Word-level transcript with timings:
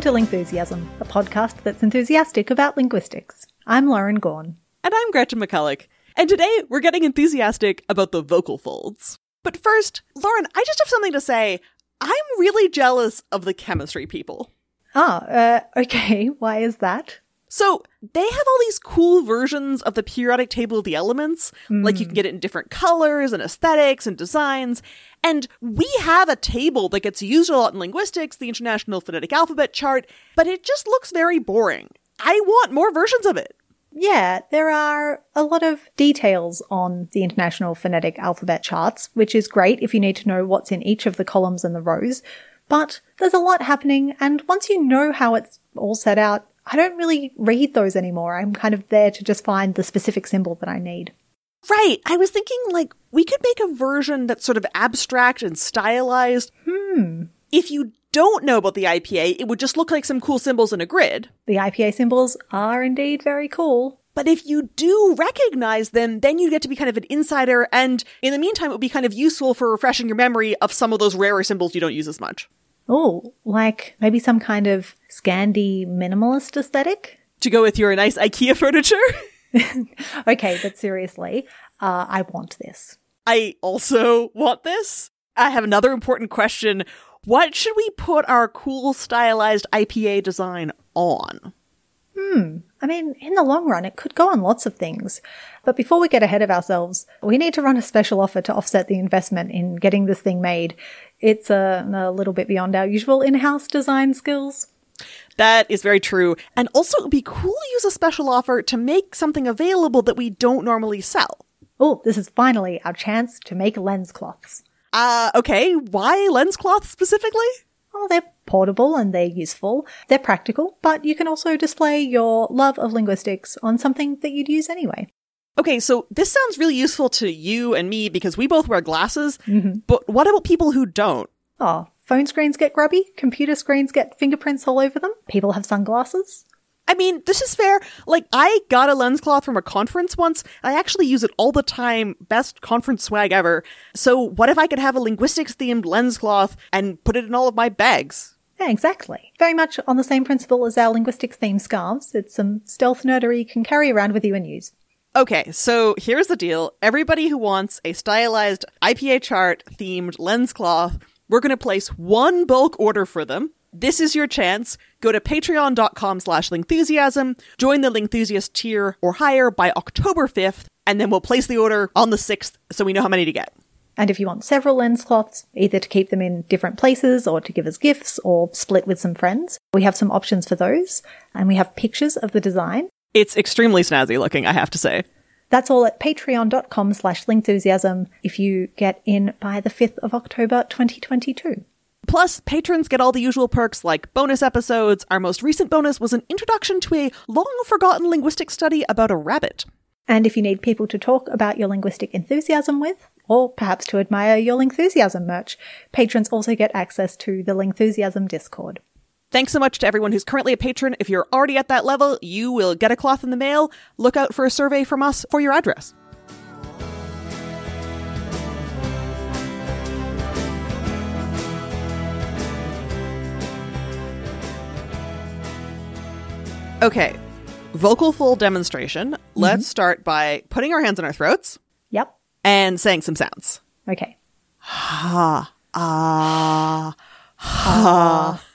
Welcome 0.00 0.28
to 0.30 0.34
Lingthusiasm, 0.34 0.88
a 0.98 1.04
podcast 1.04 1.62
that's 1.62 1.82
enthusiastic 1.82 2.48
about 2.48 2.74
linguistics. 2.74 3.46
I'm 3.66 3.86
Lauren 3.86 4.18
Gawne. 4.18 4.54
And 4.82 4.94
I'm 4.96 5.10
Gretchen 5.10 5.38
McCulloch. 5.38 5.88
And 6.16 6.26
today 6.26 6.62
we're 6.70 6.80
getting 6.80 7.04
enthusiastic 7.04 7.84
about 7.86 8.10
the 8.10 8.22
vocal 8.22 8.56
folds. 8.56 9.18
But 9.42 9.58
first, 9.58 10.00
Lauren, 10.14 10.46
I 10.54 10.64
just 10.66 10.80
have 10.80 10.88
something 10.88 11.12
to 11.12 11.20
say. 11.20 11.60
I'm 12.00 12.14
really 12.38 12.70
jealous 12.70 13.22
of 13.30 13.44
the 13.44 13.52
chemistry 13.52 14.06
people. 14.06 14.54
Ah, 14.94 15.22
uh, 15.26 15.60
okay. 15.76 16.28
Why 16.38 16.60
is 16.60 16.78
that? 16.78 17.20
So 17.50 17.82
they 18.00 18.22
have 18.22 18.46
all 18.48 18.58
these 18.60 18.78
cool 18.78 19.22
versions 19.22 19.82
of 19.82 19.94
the 19.94 20.04
periodic 20.04 20.48
table 20.48 20.78
of 20.78 20.84
the 20.84 20.94
elements. 20.94 21.52
Mm. 21.68 21.84
Like 21.84 22.00
you 22.00 22.06
can 22.06 22.14
get 22.14 22.24
it 22.24 22.32
in 22.32 22.40
different 22.40 22.70
colors 22.70 23.34
and 23.34 23.42
aesthetics 23.42 24.06
and 24.06 24.16
designs. 24.16 24.82
And 25.22 25.46
we 25.60 25.88
have 26.00 26.28
a 26.28 26.36
table 26.36 26.88
that 26.88 27.00
gets 27.00 27.22
used 27.22 27.50
a 27.50 27.56
lot 27.56 27.74
in 27.74 27.78
linguistics, 27.78 28.36
the 28.36 28.48
International 28.48 29.00
Phonetic 29.00 29.32
Alphabet 29.32 29.72
chart, 29.72 30.06
but 30.34 30.46
it 30.46 30.64
just 30.64 30.86
looks 30.86 31.12
very 31.12 31.38
boring. 31.38 31.88
I 32.18 32.40
want 32.44 32.72
more 32.72 32.92
versions 32.92 33.26
of 33.26 33.36
it. 33.36 33.56
Yeah, 33.92 34.40
there 34.50 34.70
are 34.70 35.22
a 35.34 35.42
lot 35.42 35.62
of 35.62 35.90
details 35.96 36.62
on 36.70 37.08
the 37.12 37.24
International 37.24 37.74
Phonetic 37.74 38.18
Alphabet 38.18 38.62
charts, 38.62 39.10
which 39.14 39.34
is 39.34 39.48
great 39.48 39.80
if 39.82 39.92
you 39.92 40.00
need 40.00 40.16
to 40.16 40.28
know 40.28 40.46
what's 40.46 40.70
in 40.70 40.82
each 40.82 41.06
of 41.06 41.16
the 41.16 41.24
columns 41.24 41.64
and 41.64 41.74
the 41.74 41.82
rows. 41.82 42.22
But 42.68 43.00
there's 43.18 43.34
a 43.34 43.38
lot 43.38 43.62
happening, 43.62 44.14
and 44.20 44.42
once 44.48 44.68
you 44.68 44.80
know 44.82 45.10
how 45.10 45.34
it's 45.34 45.58
all 45.76 45.96
set 45.96 46.18
out, 46.18 46.46
I 46.66 46.76
don't 46.76 46.96
really 46.96 47.32
read 47.36 47.74
those 47.74 47.96
anymore. 47.96 48.38
I'm 48.38 48.52
kind 48.52 48.74
of 48.74 48.88
there 48.90 49.10
to 49.10 49.24
just 49.24 49.44
find 49.44 49.74
the 49.74 49.82
specific 49.82 50.26
symbol 50.28 50.54
that 50.56 50.68
I 50.68 50.78
need. 50.78 51.12
Right. 51.68 51.98
I 52.06 52.16
was 52.16 52.30
thinking 52.30 52.58
like 52.70 52.94
we 53.10 53.24
could 53.24 53.40
make 53.42 53.60
a 53.60 53.74
version 53.74 54.26
that's 54.26 54.44
sort 54.44 54.56
of 54.56 54.66
abstract 54.74 55.42
and 55.42 55.58
stylized. 55.58 56.52
Hmm. 56.66 57.24
If 57.52 57.70
you 57.70 57.92
don't 58.12 58.44
know 58.44 58.58
about 58.58 58.74
the 58.74 58.84
IPA, 58.84 59.36
it 59.38 59.48
would 59.48 59.60
just 59.60 59.76
look 59.76 59.90
like 59.90 60.04
some 60.04 60.20
cool 60.20 60.38
symbols 60.38 60.72
in 60.72 60.80
a 60.80 60.86
grid. 60.86 61.28
The 61.46 61.56
IPA 61.56 61.94
symbols 61.94 62.36
are 62.50 62.82
indeed 62.82 63.22
very 63.22 63.48
cool. 63.48 64.00
But 64.14 64.26
if 64.26 64.44
you 64.44 64.68
do 64.74 65.14
recognize 65.16 65.90
them, 65.90 66.20
then 66.20 66.38
you 66.38 66.50
get 66.50 66.62
to 66.62 66.68
be 66.68 66.76
kind 66.76 66.90
of 66.90 66.96
an 66.96 67.06
insider. 67.08 67.68
And 67.72 68.02
in 68.22 68.32
the 68.32 68.38
meantime, 68.38 68.70
it 68.70 68.72
would 68.72 68.80
be 68.80 68.88
kind 68.88 69.06
of 69.06 69.12
useful 69.12 69.54
for 69.54 69.70
refreshing 69.70 70.08
your 70.08 70.16
memory 70.16 70.56
of 70.56 70.72
some 70.72 70.92
of 70.92 70.98
those 70.98 71.14
rarer 71.14 71.44
symbols 71.44 71.74
you 71.74 71.80
don't 71.80 71.94
use 71.94 72.08
as 72.08 72.20
much. 72.20 72.48
Oh, 72.88 73.32
like 73.44 73.94
maybe 74.00 74.18
some 74.18 74.40
kind 74.40 74.66
of 74.66 74.96
Scandi 75.08 75.86
minimalist 75.86 76.56
aesthetic? 76.56 77.20
To 77.40 77.50
go 77.50 77.62
with 77.62 77.78
your 77.78 77.94
nice 77.94 78.18
IKEA 78.18 78.56
furniture? 78.56 78.96
okay, 80.26 80.58
but 80.62 80.78
seriously, 80.78 81.46
uh, 81.80 82.06
I 82.08 82.22
want 82.22 82.56
this. 82.58 82.98
I 83.26 83.56
also 83.60 84.30
want 84.34 84.62
this. 84.62 85.10
I 85.36 85.50
have 85.50 85.64
another 85.64 85.92
important 85.92 86.30
question. 86.30 86.84
What 87.24 87.54
should 87.54 87.74
we 87.76 87.90
put 87.90 88.28
our 88.28 88.48
cool 88.48 88.92
stylized 88.92 89.66
IPA 89.72 90.22
design 90.22 90.72
on? 90.94 91.52
Hmm. 92.18 92.58
I 92.82 92.86
mean, 92.86 93.14
in 93.20 93.34
the 93.34 93.42
long 93.42 93.68
run, 93.68 93.84
it 93.84 93.96
could 93.96 94.14
go 94.14 94.30
on 94.30 94.40
lots 94.40 94.64
of 94.66 94.76
things. 94.76 95.20
But 95.64 95.76
before 95.76 96.00
we 96.00 96.08
get 96.08 96.22
ahead 96.22 96.42
of 96.42 96.50
ourselves, 96.50 97.06
we 97.22 97.38
need 97.38 97.54
to 97.54 97.62
run 97.62 97.76
a 97.76 97.82
special 97.82 98.20
offer 98.20 98.40
to 98.42 98.54
offset 98.54 98.88
the 98.88 98.98
investment 98.98 99.50
in 99.50 99.76
getting 99.76 100.06
this 100.06 100.20
thing 100.20 100.40
made. 100.40 100.74
It's 101.20 101.50
a, 101.50 101.86
a 101.94 102.10
little 102.10 102.32
bit 102.32 102.48
beyond 102.48 102.74
our 102.74 102.86
usual 102.86 103.20
in-house 103.20 103.66
design 103.68 104.14
skills. 104.14 104.68
That 105.40 105.70
is 105.70 105.80
very 105.80 106.00
true. 106.00 106.36
And 106.54 106.68
also, 106.74 106.98
it 106.98 107.04
would 107.04 107.10
be 107.10 107.22
cool 107.22 107.54
to 107.54 107.72
use 107.72 107.86
a 107.86 107.90
special 107.90 108.28
offer 108.28 108.60
to 108.60 108.76
make 108.76 109.14
something 109.14 109.46
available 109.46 110.02
that 110.02 110.18
we 110.18 110.28
don't 110.28 110.66
normally 110.66 111.00
sell. 111.00 111.46
Oh, 111.80 112.02
this 112.04 112.18
is 112.18 112.28
finally 112.28 112.78
our 112.84 112.92
chance 112.92 113.40
to 113.46 113.54
make 113.54 113.78
lens 113.78 114.12
cloths. 114.12 114.64
Uh, 114.92 115.30
okay. 115.34 115.72
Why 115.74 116.28
lens 116.30 116.58
cloths 116.58 116.90
specifically? 116.90 117.48
Well, 117.94 118.06
they're 118.06 118.30
portable 118.44 118.96
and 118.96 119.14
they're 119.14 119.24
useful. 119.24 119.86
They're 120.08 120.18
practical, 120.18 120.76
but 120.82 121.06
you 121.06 121.14
can 121.14 121.26
also 121.26 121.56
display 121.56 122.02
your 122.02 122.46
love 122.50 122.78
of 122.78 122.92
linguistics 122.92 123.56
on 123.62 123.78
something 123.78 124.18
that 124.20 124.32
you'd 124.32 124.50
use 124.50 124.68
anyway. 124.68 125.08
Okay, 125.56 125.80
so 125.80 126.06
this 126.10 126.30
sounds 126.30 126.58
really 126.58 126.76
useful 126.76 127.08
to 127.08 127.32
you 127.32 127.74
and 127.74 127.88
me 127.88 128.10
because 128.10 128.36
we 128.36 128.46
both 128.46 128.68
wear 128.68 128.82
glasses, 128.82 129.38
mm-hmm. 129.46 129.78
but 129.86 130.06
what 130.06 130.28
about 130.28 130.44
people 130.44 130.72
who 130.72 130.84
don't? 130.84 131.30
Oh, 131.58 131.88
phone 132.10 132.26
screens 132.26 132.56
get 132.56 132.72
grubby, 132.72 133.04
computer 133.16 133.54
screens 133.54 133.92
get 133.92 134.18
fingerprints 134.18 134.66
all 134.66 134.80
over 134.80 134.98
them, 134.98 135.12
people 135.28 135.52
have 135.52 135.64
sunglasses. 135.64 136.44
I 136.88 136.94
mean, 136.94 137.22
this 137.24 137.40
is 137.40 137.54
fair. 137.54 137.80
Like, 138.04 138.26
I 138.32 138.62
got 138.68 138.90
a 138.90 138.94
lens 138.94 139.20
cloth 139.20 139.44
from 139.44 139.56
a 139.56 139.62
conference 139.62 140.16
once. 140.16 140.42
I 140.64 140.76
actually 140.76 141.06
use 141.06 141.22
it 141.22 141.30
all 141.36 141.52
the 141.52 141.62
time. 141.62 142.16
Best 142.20 142.62
conference 142.62 143.04
swag 143.04 143.30
ever. 143.30 143.62
So, 143.94 144.18
what 144.18 144.48
if 144.48 144.58
I 144.58 144.66
could 144.66 144.80
have 144.80 144.96
a 144.96 145.00
linguistics 145.00 145.54
themed 145.54 145.84
lens 145.84 146.18
cloth 146.18 146.56
and 146.72 147.02
put 147.04 147.14
it 147.14 147.26
in 147.26 147.34
all 147.36 147.46
of 147.46 147.54
my 147.54 147.68
bags? 147.68 148.34
Yeah, 148.58 148.70
exactly. 148.70 149.32
Very 149.38 149.54
much 149.54 149.78
on 149.86 149.96
the 149.96 150.02
same 150.02 150.24
principle 150.24 150.66
as 150.66 150.76
our 150.76 150.92
linguistics 150.92 151.36
themed 151.36 151.60
scarves. 151.60 152.12
It's 152.12 152.34
some 152.34 152.62
stealth 152.64 153.04
nerdery 153.04 153.38
you 153.38 153.46
can 153.46 153.62
carry 153.62 153.92
around 153.92 154.14
with 154.14 154.24
you 154.24 154.34
and 154.34 154.44
use. 154.44 154.72
Okay, 155.14 155.50
so 155.50 155.96
here's 155.98 156.28
the 156.28 156.36
deal. 156.36 156.72
Everybody 156.82 157.28
who 157.28 157.36
wants 157.36 157.80
a 157.84 157.92
stylized 157.92 158.64
IPA 158.80 159.22
chart 159.22 159.64
themed 159.72 160.16
lens 160.20 160.52
cloth, 160.52 160.98
we're 161.30 161.40
going 161.40 161.50
to 161.50 161.56
place 161.56 161.88
one 161.88 162.44
bulk 162.44 162.78
order 162.78 163.06
for 163.06 163.24
them. 163.24 163.52
This 163.72 164.00
is 164.00 164.14
your 164.14 164.26
chance. 164.26 164.76
Go 165.00 165.12
to 165.12 165.20
patreon.com 165.20 166.20
slash 166.20 166.50
lingthusiasm, 166.50 167.40
join 167.56 167.80
the 167.80 167.90
Lingthusiast 167.90 168.52
tier 168.52 168.96
or 169.00 169.12
higher 169.12 169.50
by 169.50 169.70
October 169.70 170.26
5th, 170.26 170.66
and 170.86 171.00
then 171.00 171.08
we'll 171.08 171.20
place 171.20 171.46
the 171.46 171.56
order 171.56 171.90
on 171.96 172.10
the 172.10 172.16
6th 172.16 172.58
so 172.70 172.84
we 172.84 172.92
know 172.92 173.02
how 173.02 173.08
many 173.08 173.24
to 173.24 173.32
get. 173.32 173.54
And 173.96 174.10
if 174.10 174.18
you 174.18 174.26
want 174.26 174.44
several 174.44 174.76
lens 174.76 175.04
cloths, 175.04 175.46
either 175.54 175.78
to 175.78 175.88
keep 175.88 176.10
them 176.10 176.20
in 176.20 176.42
different 176.42 176.78
places 176.78 177.26
or 177.26 177.40
to 177.40 177.52
give 177.52 177.66
as 177.66 177.78
gifts 177.78 178.18
or 178.24 178.50
split 178.52 178.86
with 178.86 178.98
some 178.98 179.14
friends, 179.14 179.58
we 179.72 179.82
have 179.84 179.96
some 179.96 180.10
options 180.10 180.48
for 180.48 180.56
those. 180.56 181.02
And 181.34 181.46
we 181.46 181.56
have 181.56 181.76
pictures 181.76 182.16
of 182.16 182.32
the 182.32 182.40
design 182.40 182.88
it's 183.12 183.36
extremely 183.36 183.82
snazzy 183.82 184.18
looking, 184.18 184.46
I 184.46 184.52
have 184.52 184.70
to 184.70 184.78
say. 184.78 185.02
That's 185.50 185.70
all 185.70 185.84
at 185.84 186.00
patreon.com 186.00 186.94
slash 186.94 187.26
lingthusiasm 187.26 188.06
if 188.22 188.38
you 188.38 188.68
get 188.76 189.02
in 189.04 189.34
by 189.40 189.60
the 189.60 189.70
5th 189.70 189.98
of 189.98 190.14
October 190.14 190.64
2022. 190.68 191.64
Plus, 192.06 192.40
patrons 192.40 192.88
get 192.88 193.00
all 193.00 193.12
the 193.12 193.20
usual 193.20 193.48
perks 193.48 193.84
like 193.84 194.12
bonus 194.14 194.42
episodes. 194.42 195.04
Our 195.10 195.20
most 195.20 195.42
recent 195.42 195.70
bonus 195.70 196.00
was 196.00 196.12
an 196.12 196.22
introduction 196.28 196.80
to 196.80 196.94
a 196.94 197.12
long 197.28 197.62
forgotten 197.66 198.08
linguistic 198.08 198.50
study 198.50 198.84
about 198.88 199.10
a 199.10 199.16
rabbit. 199.16 199.64
And 200.08 200.26
if 200.26 200.36
you 200.36 200.42
need 200.42 200.62
people 200.62 200.88
to 200.88 200.98
talk 200.98 201.28
about 201.28 201.58
your 201.58 201.68
linguistic 201.68 202.12
enthusiasm 202.12 202.80
with, 202.80 203.08
or 203.28 203.48
perhaps 203.48 203.86
to 203.86 203.98
admire 203.98 204.36
your 204.36 204.58
Lingthusiasm 204.58 205.24
merch, 205.24 205.56
patrons 205.92 206.28
also 206.30 206.56
get 206.56 206.72
access 206.74 207.16
to 207.18 207.44
the 207.44 207.52
Lingthusiasm 207.52 208.26
Discord. 208.26 208.80
Thanks 209.30 209.52
so 209.52 209.60
much 209.60 209.78
to 209.78 209.86
everyone 209.86 210.10
who's 210.10 210.24
currently 210.24 210.52
a 210.52 210.56
patron. 210.56 210.96
If 210.98 211.08
you're 211.08 211.28
already 211.32 211.56
at 211.56 211.68
that 211.68 211.84
level, 211.84 212.18
you 212.20 212.50
will 212.50 212.74
get 212.74 212.90
a 212.90 212.96
cloth 212.96 213.22
in 213.22 213.30
the 213.30 213.36
mail. 213.36 213.70
Look 213.96 214.16
out 214.16 214.34
for 214.34 214.44
a 214.44 214.50
survey 214.50 214.82
from 214.82 215.04
us 215.04 215.24
for 215.30 215.40
your 215.40 215.52
address. 215.52 215.94
Okay, 226.82 227.14
vocal 227.74 228.10
full 228.10 228.34
demonstration. 228.34 229.12
Mm-hmm. 229.12 229.40
Let's 229.40 229.68
start 229.68 230.02
by 230.02 230.42
putting 230.48 230.72
our 230.72 230.82
hands 230.82 230.98
on 230.98 231.04
our 231.04 231.12
throats. 231.12 231.58
Yep. 231.90 232.12
And 232.42 232.80
saying 232.80 233.02
some 233.02 233.14
sounds. 233.14 233.60
Okay. 233.86 234.16
Ha, 234.58 235.52
ah, 235.74 236.96
ha. 237.36 238.40
Uh, 238.40 238.49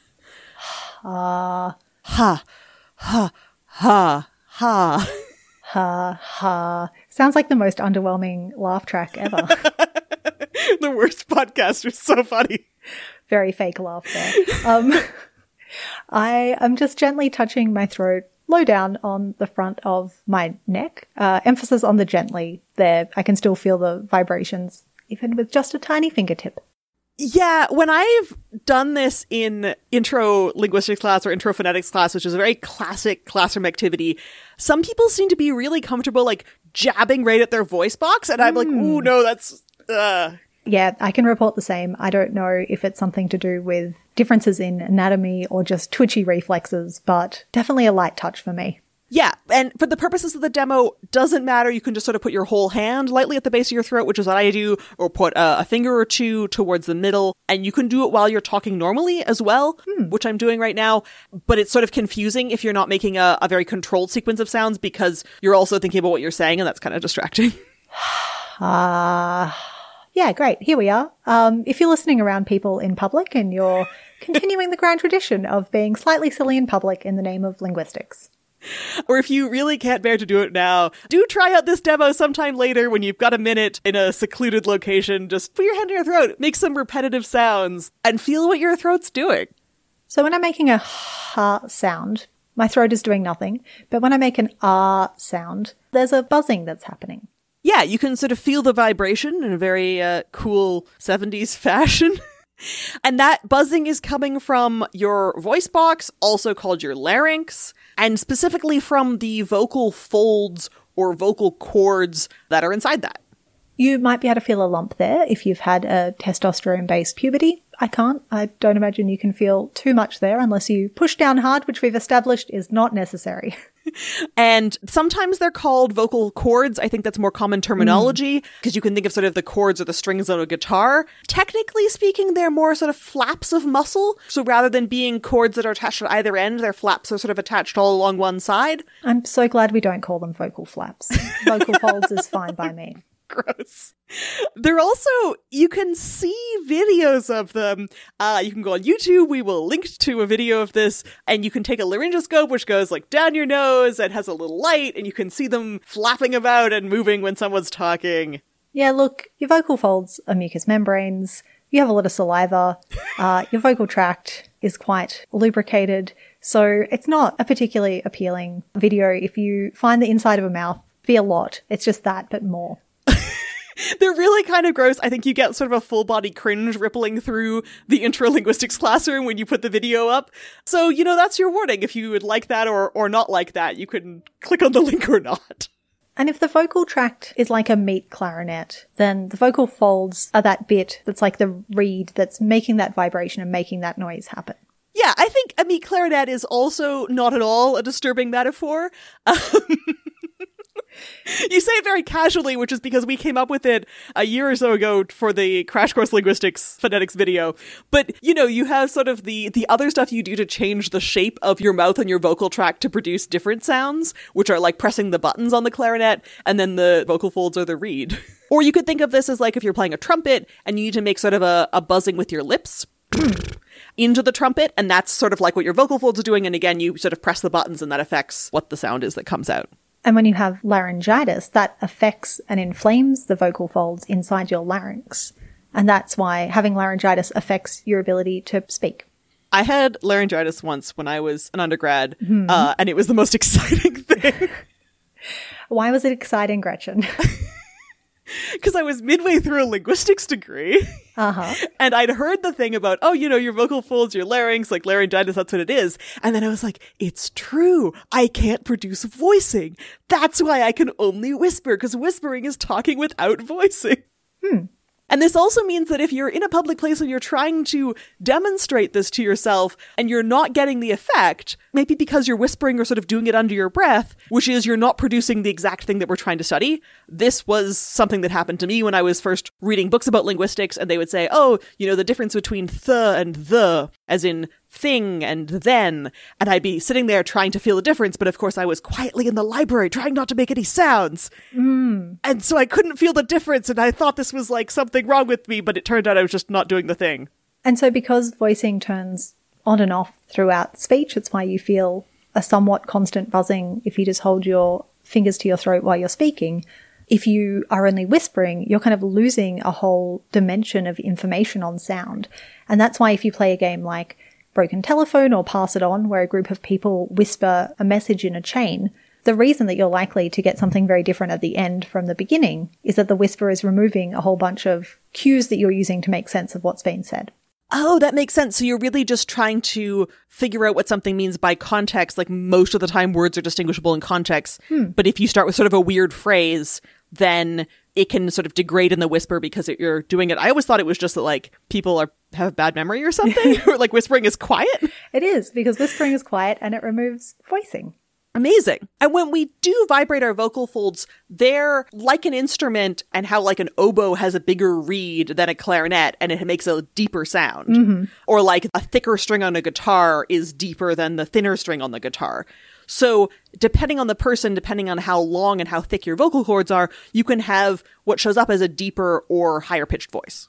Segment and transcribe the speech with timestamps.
[1.11, 2.43] ha,
[2.95, 3.31] ha,
[3.65, 5.07] ha, ha.
[5.75, 6.89] Ha, ha.
[7.09, 9.35] Sounds like the most underwhelming laugh track ever.
[10.79, 12.67] the worst podcast was so funny.
[13.29, 14.33] Very fake laugh there.
[14.65, 14.93] Um,
[16.09, 21.07] I am just gently touching my throat low down on the front of my neck.
[21.17, 23.09] Uh, emphasis on the gently there.
[23.15, 26.63] I can still feel the vibrations, even with just a tiny fingertip.
[27.17, 32.33] Yeah, when I've done this in intro linguistics class or intro phonetics class, which is
[32.33, 34.17] a very classic classroom activity,
[34.57, 38.41] some people seem to be really comfortable like jabbing right at their voice box, and
[38.41, 38.57] I'm mm.
[38.57, 39.63] like, ooh, no, that's.
[39.87, 40.33] Uh.
[40.65, 41.95] Yeah, I can report the same.
[41.99, 46.23] I don't know if it's something to do with differences in anatomy or just twitchy
[46.23, 48.81] reflexes, but definitely a light touch for me.
[49.09, 51.69] Yeah, and for the purposes of the demo, doesn't matter.
[51.69, 53.83] You can just sort of put your whole hand lightly at the base of your
[53.83, 56.95] throat, which is what I do, or put a, a finger or two towards the
[56.95, 59.79] middle, and you can do it while you're talking normally as well,
[60.09, 61.03] which I'm doing right now.
[61.45, 64.49] But it's sort of confusing if you're not making a, a very controlled sequence of
[64.49, 67.53] sounds because you're also thinking about what you're saying, and that's kind of distracting.
[68.57, 69.53] Ah,
[70.13, 70.61] yeah, great.
[70.61, 71.11] Here we are.
[71.25, 73.85] Um, if you're listening around people in public and you're
[74.21, 78.29] continuing the grand tradition of being slightly silly in public in the name of linguistics.
[79.07, 82.11] or if you really can't bear to do it now, do try out this demo
[82.11, 85.29] sometime later when you've got a minute in a secluded location.
[85.29, 88.75] Just put your hand in your throat, make some repetitive sounds, and feel what your
[88.75, 89.47] throat's doing.
[90.07, 93.63] So when I'm making a ha sound, my throat is doing nothing.
[93.89, 97.27] But when I make an ah sound, there's a buzzing that's happening.
[97.63, 102.15] Yeah, you can sort of feel the vibration in a very uh, cool 70s fashion.
[103.03, 108.79] and that buzzing is coming from your voice box, also called your larynx, and specifically
[108.79, 113.21] from the vocal folds or vocal cords that are inside that.
[113.77, 117.17] You might be able to feel a lump there if you've had a testosterone based
[117.17, 117.63] puberty.
[117.79, 118.21] I can't.
[118.31, 121.81] I don't imagine you can feel too much there unless you push down hard, which
[121.81, 123.55] we've established is not necessary.
[124.37, 126.79] And sometimes they're called vocal cords.
[126.79, 128.45] I think that's more common terminology mm.
[128.59, 131.05] because you can think of sort of the chords or the strings on a guitar.
[131.27, 134.19] Technically speaking, they're more sort of flaps of muscle.
[134.27, 137.31] So rather than being cords that are attached at either end, their flaps are sort
[137.31, 138.83] of attached all along one side.
[139.03, 141.15] I'm so glad we don't call them vocal flaps.
[141.45, 142.97] Vocal folds is fine by me.
[143.27, 143.93] Gross.
[144.55, 145.09] They're also,
[145.49, 146.35] you can see
[146.67, 147.87] videos of them.
[148.19, 149.27] Uh, you can go on YouTube.
[149.27, 152.65] We will link to a video of this and you can take a laryngoscope, which
[152.65, 155.79] goes like down your nose and has a little light and you can see them
[155.85, 158.41] flapping about and moving when someone's talking.
[158.73, 161.43] Yeah, look, your vocal folds are mucous membranes.
[161.71, 162.77] You have a lot of saliva.
[163.17, 166.11] Uh, your vocal tract is quite lubricated.
[166.41, 169.09] So it's not a particularly appealing video.
[169.09, 171.61] If you find the inside of a mouth, be a lot.
[171.69, 172.79] It's just that, but more.
[173.99, 174.99] They're really kind of gross.
[174.99, 178.77] I think you get sort of a full body cringe rippling through the intro linguistics
[178.77, 180.31] classroom when you put the video up.
[180.65, 181.83] So, you know, that's your warning.
[181.83, 184.81] If you would like that or, or not like that, you can click on the
[184.81, 185.67] link or not.
[186.17, 190.41] And if the vocal tract is like a meat clarinet, then the vocal folds are
[190.41, 194.55] that bit that's like the reed that's making that vibration and making that noise happen.
[194.93, 198.91] Yeah, I think a meat clarinet is also not at all a disturbing metaphor.
[199.27, 199.35] Um,
[201.51, 204.49] you say it very casually, which is because we came up with it a year
[204.49, 207.55] or so ago for the Crash Course Linguistics phonetics video.
[207.91, 210.89] But you know, you have sort of the the other stuff you do to change
[210.89, 214.59] the shape of your mouth and your vocal tract to produce different sounds, which are
[214.59, 218.17] like pressing the buttons on the clarinet, and then the vocal folds are the reed.
[218.51, 220.85] or you could think of this as like if you're playing a trumpet and you
[220.85, 222.85] need to make sort of a, a buzzing with your lips.
[223.97, 226.45] into the trumpet, and that's sort of like what your vocal folds are doing.
[226.45, 229.15] And again, you sort of press the buttons, and that affects what the sound is
[229.15, 229.69] that comes out.
[230.05, 235.33] And when you have laryngitis, that affects and inflames the vocal folds inside your larynx.
[235.73, 239.05] And that's why having laryngitis affects your ability to speak.
[239.51, 242.15] I had laryngitis once when I was an undergrad,
[242.49, 244.49] uh, and it was the most exciting thing
[245.69, 247.03] Why was it exciting, Gretchen?
[248.53, 250.85] because I was midway through a linguistics degree.
[251.17, 251.67] uh huh.
[251.79, 254.85] And I'd heard the thing about, oh, you know, your vocal folds, your larynx, like
[254.85, 255.97] laryngitis, that's what it is.
[256.23, 257.93] And then I was like, it's true.
[258.11, 259.77] I can't produce voicing.
[260.09, 264.03] That's why I can only whisper, because whispering is talking without voicing.
[265.09, 267.93] And this also means that if you're in a public place and you're trying to
[268.21, 272.85] demonstrate this to yourself and you're not getting the effect, maybe because you're whispering or
[272.85, 275.99] sort of doing it under your breath, which is you're not producing the exact thing
[275.99, 276.81] that we're trying to study.
[277.07, 280.75] This was something that happened to me when I was first reading books about linguistics
[280.75, 284.47] and they would say, oh, you know, the difference between the and the, as in
[284.75, 286.11] thing and then.
[286.39, 288.79] And I'd be sitting there trying to feel the difference, but of course I was
[288.79, 291.31] quietly in the library trying not to make any sounds.
[291.55, 292.17] Mm.
[292.23, 295.27] And so I couldn't feel the difference, and I thought this was like something wrong
[295.27, 297.29] with me, but it turned out I was just not doing the thing.
[297.63, 299.33] And so, because voicing turns
[299.65, 302.05] on and off throughout speech, it's why you feel
[302.35, 306.09] a somewhat constant buzzing if you just hold your fingers to your throat while you're
[306.09, 306.65] speaking.
[307.07, 311.79] If you are only whispering, you're kind of losing a whole dimension of information on
[311.79, 312.27] sound.
[312.67, 314.17] And that's why if you play a game like
[314.55, 318.35] Broken Telephone or Pass It On, where a group of people whisper a message in
[318.35, 318.89] a chain,
[319.25, 322.15] the reason that you're likely to get something very different at the end from the
[322.15, 326.01] beginning is that the whisper is removing a whole bunch of cues that you're using
[326.01, 327.31] to make sense of what's being said.
[327.71, 328.57] Oh, that makes sense.
[328.57, 332.17] So you're really just trying to figure out what something means by context.
[332.17, 334.61] Like most of the time, words are distinguishable in context.
[334.69, 334.85] Hmm.
[334.85, 336.79] But if you start with sort of a weird phrase,
[337.11, 340.37] then it can sort of degrade in the whisper because it, you're doing it.
[340.37, 343.57] I always thought it was just that like people are have bad memory or something,
[343.65, 344.91] or like whispering is quiet.
[345.13, 347.93] It is because whispering is quiet and it removes voicing.
[348.35, 348.89] Amazing.
[348.99, 353.61] And when we do vibrate our vocal folds, they're like an instrument and how like
[353.61, 357.69] an oboe has a bigger reed than a clarinet and it makes a deeper sound.
[357.69, 358.03] Mm-hmm.
[358.27, 361.91] Or like a thicker string on a guitar is deeper than the thinner string on
[361.91, 362.45] the guitar.
[362.87, 366.71] So depending on the person, depending on how long and how thick your vocal cords
[366.71, 370.47] are, you can have what shows up as a deeper or higher pitched voice.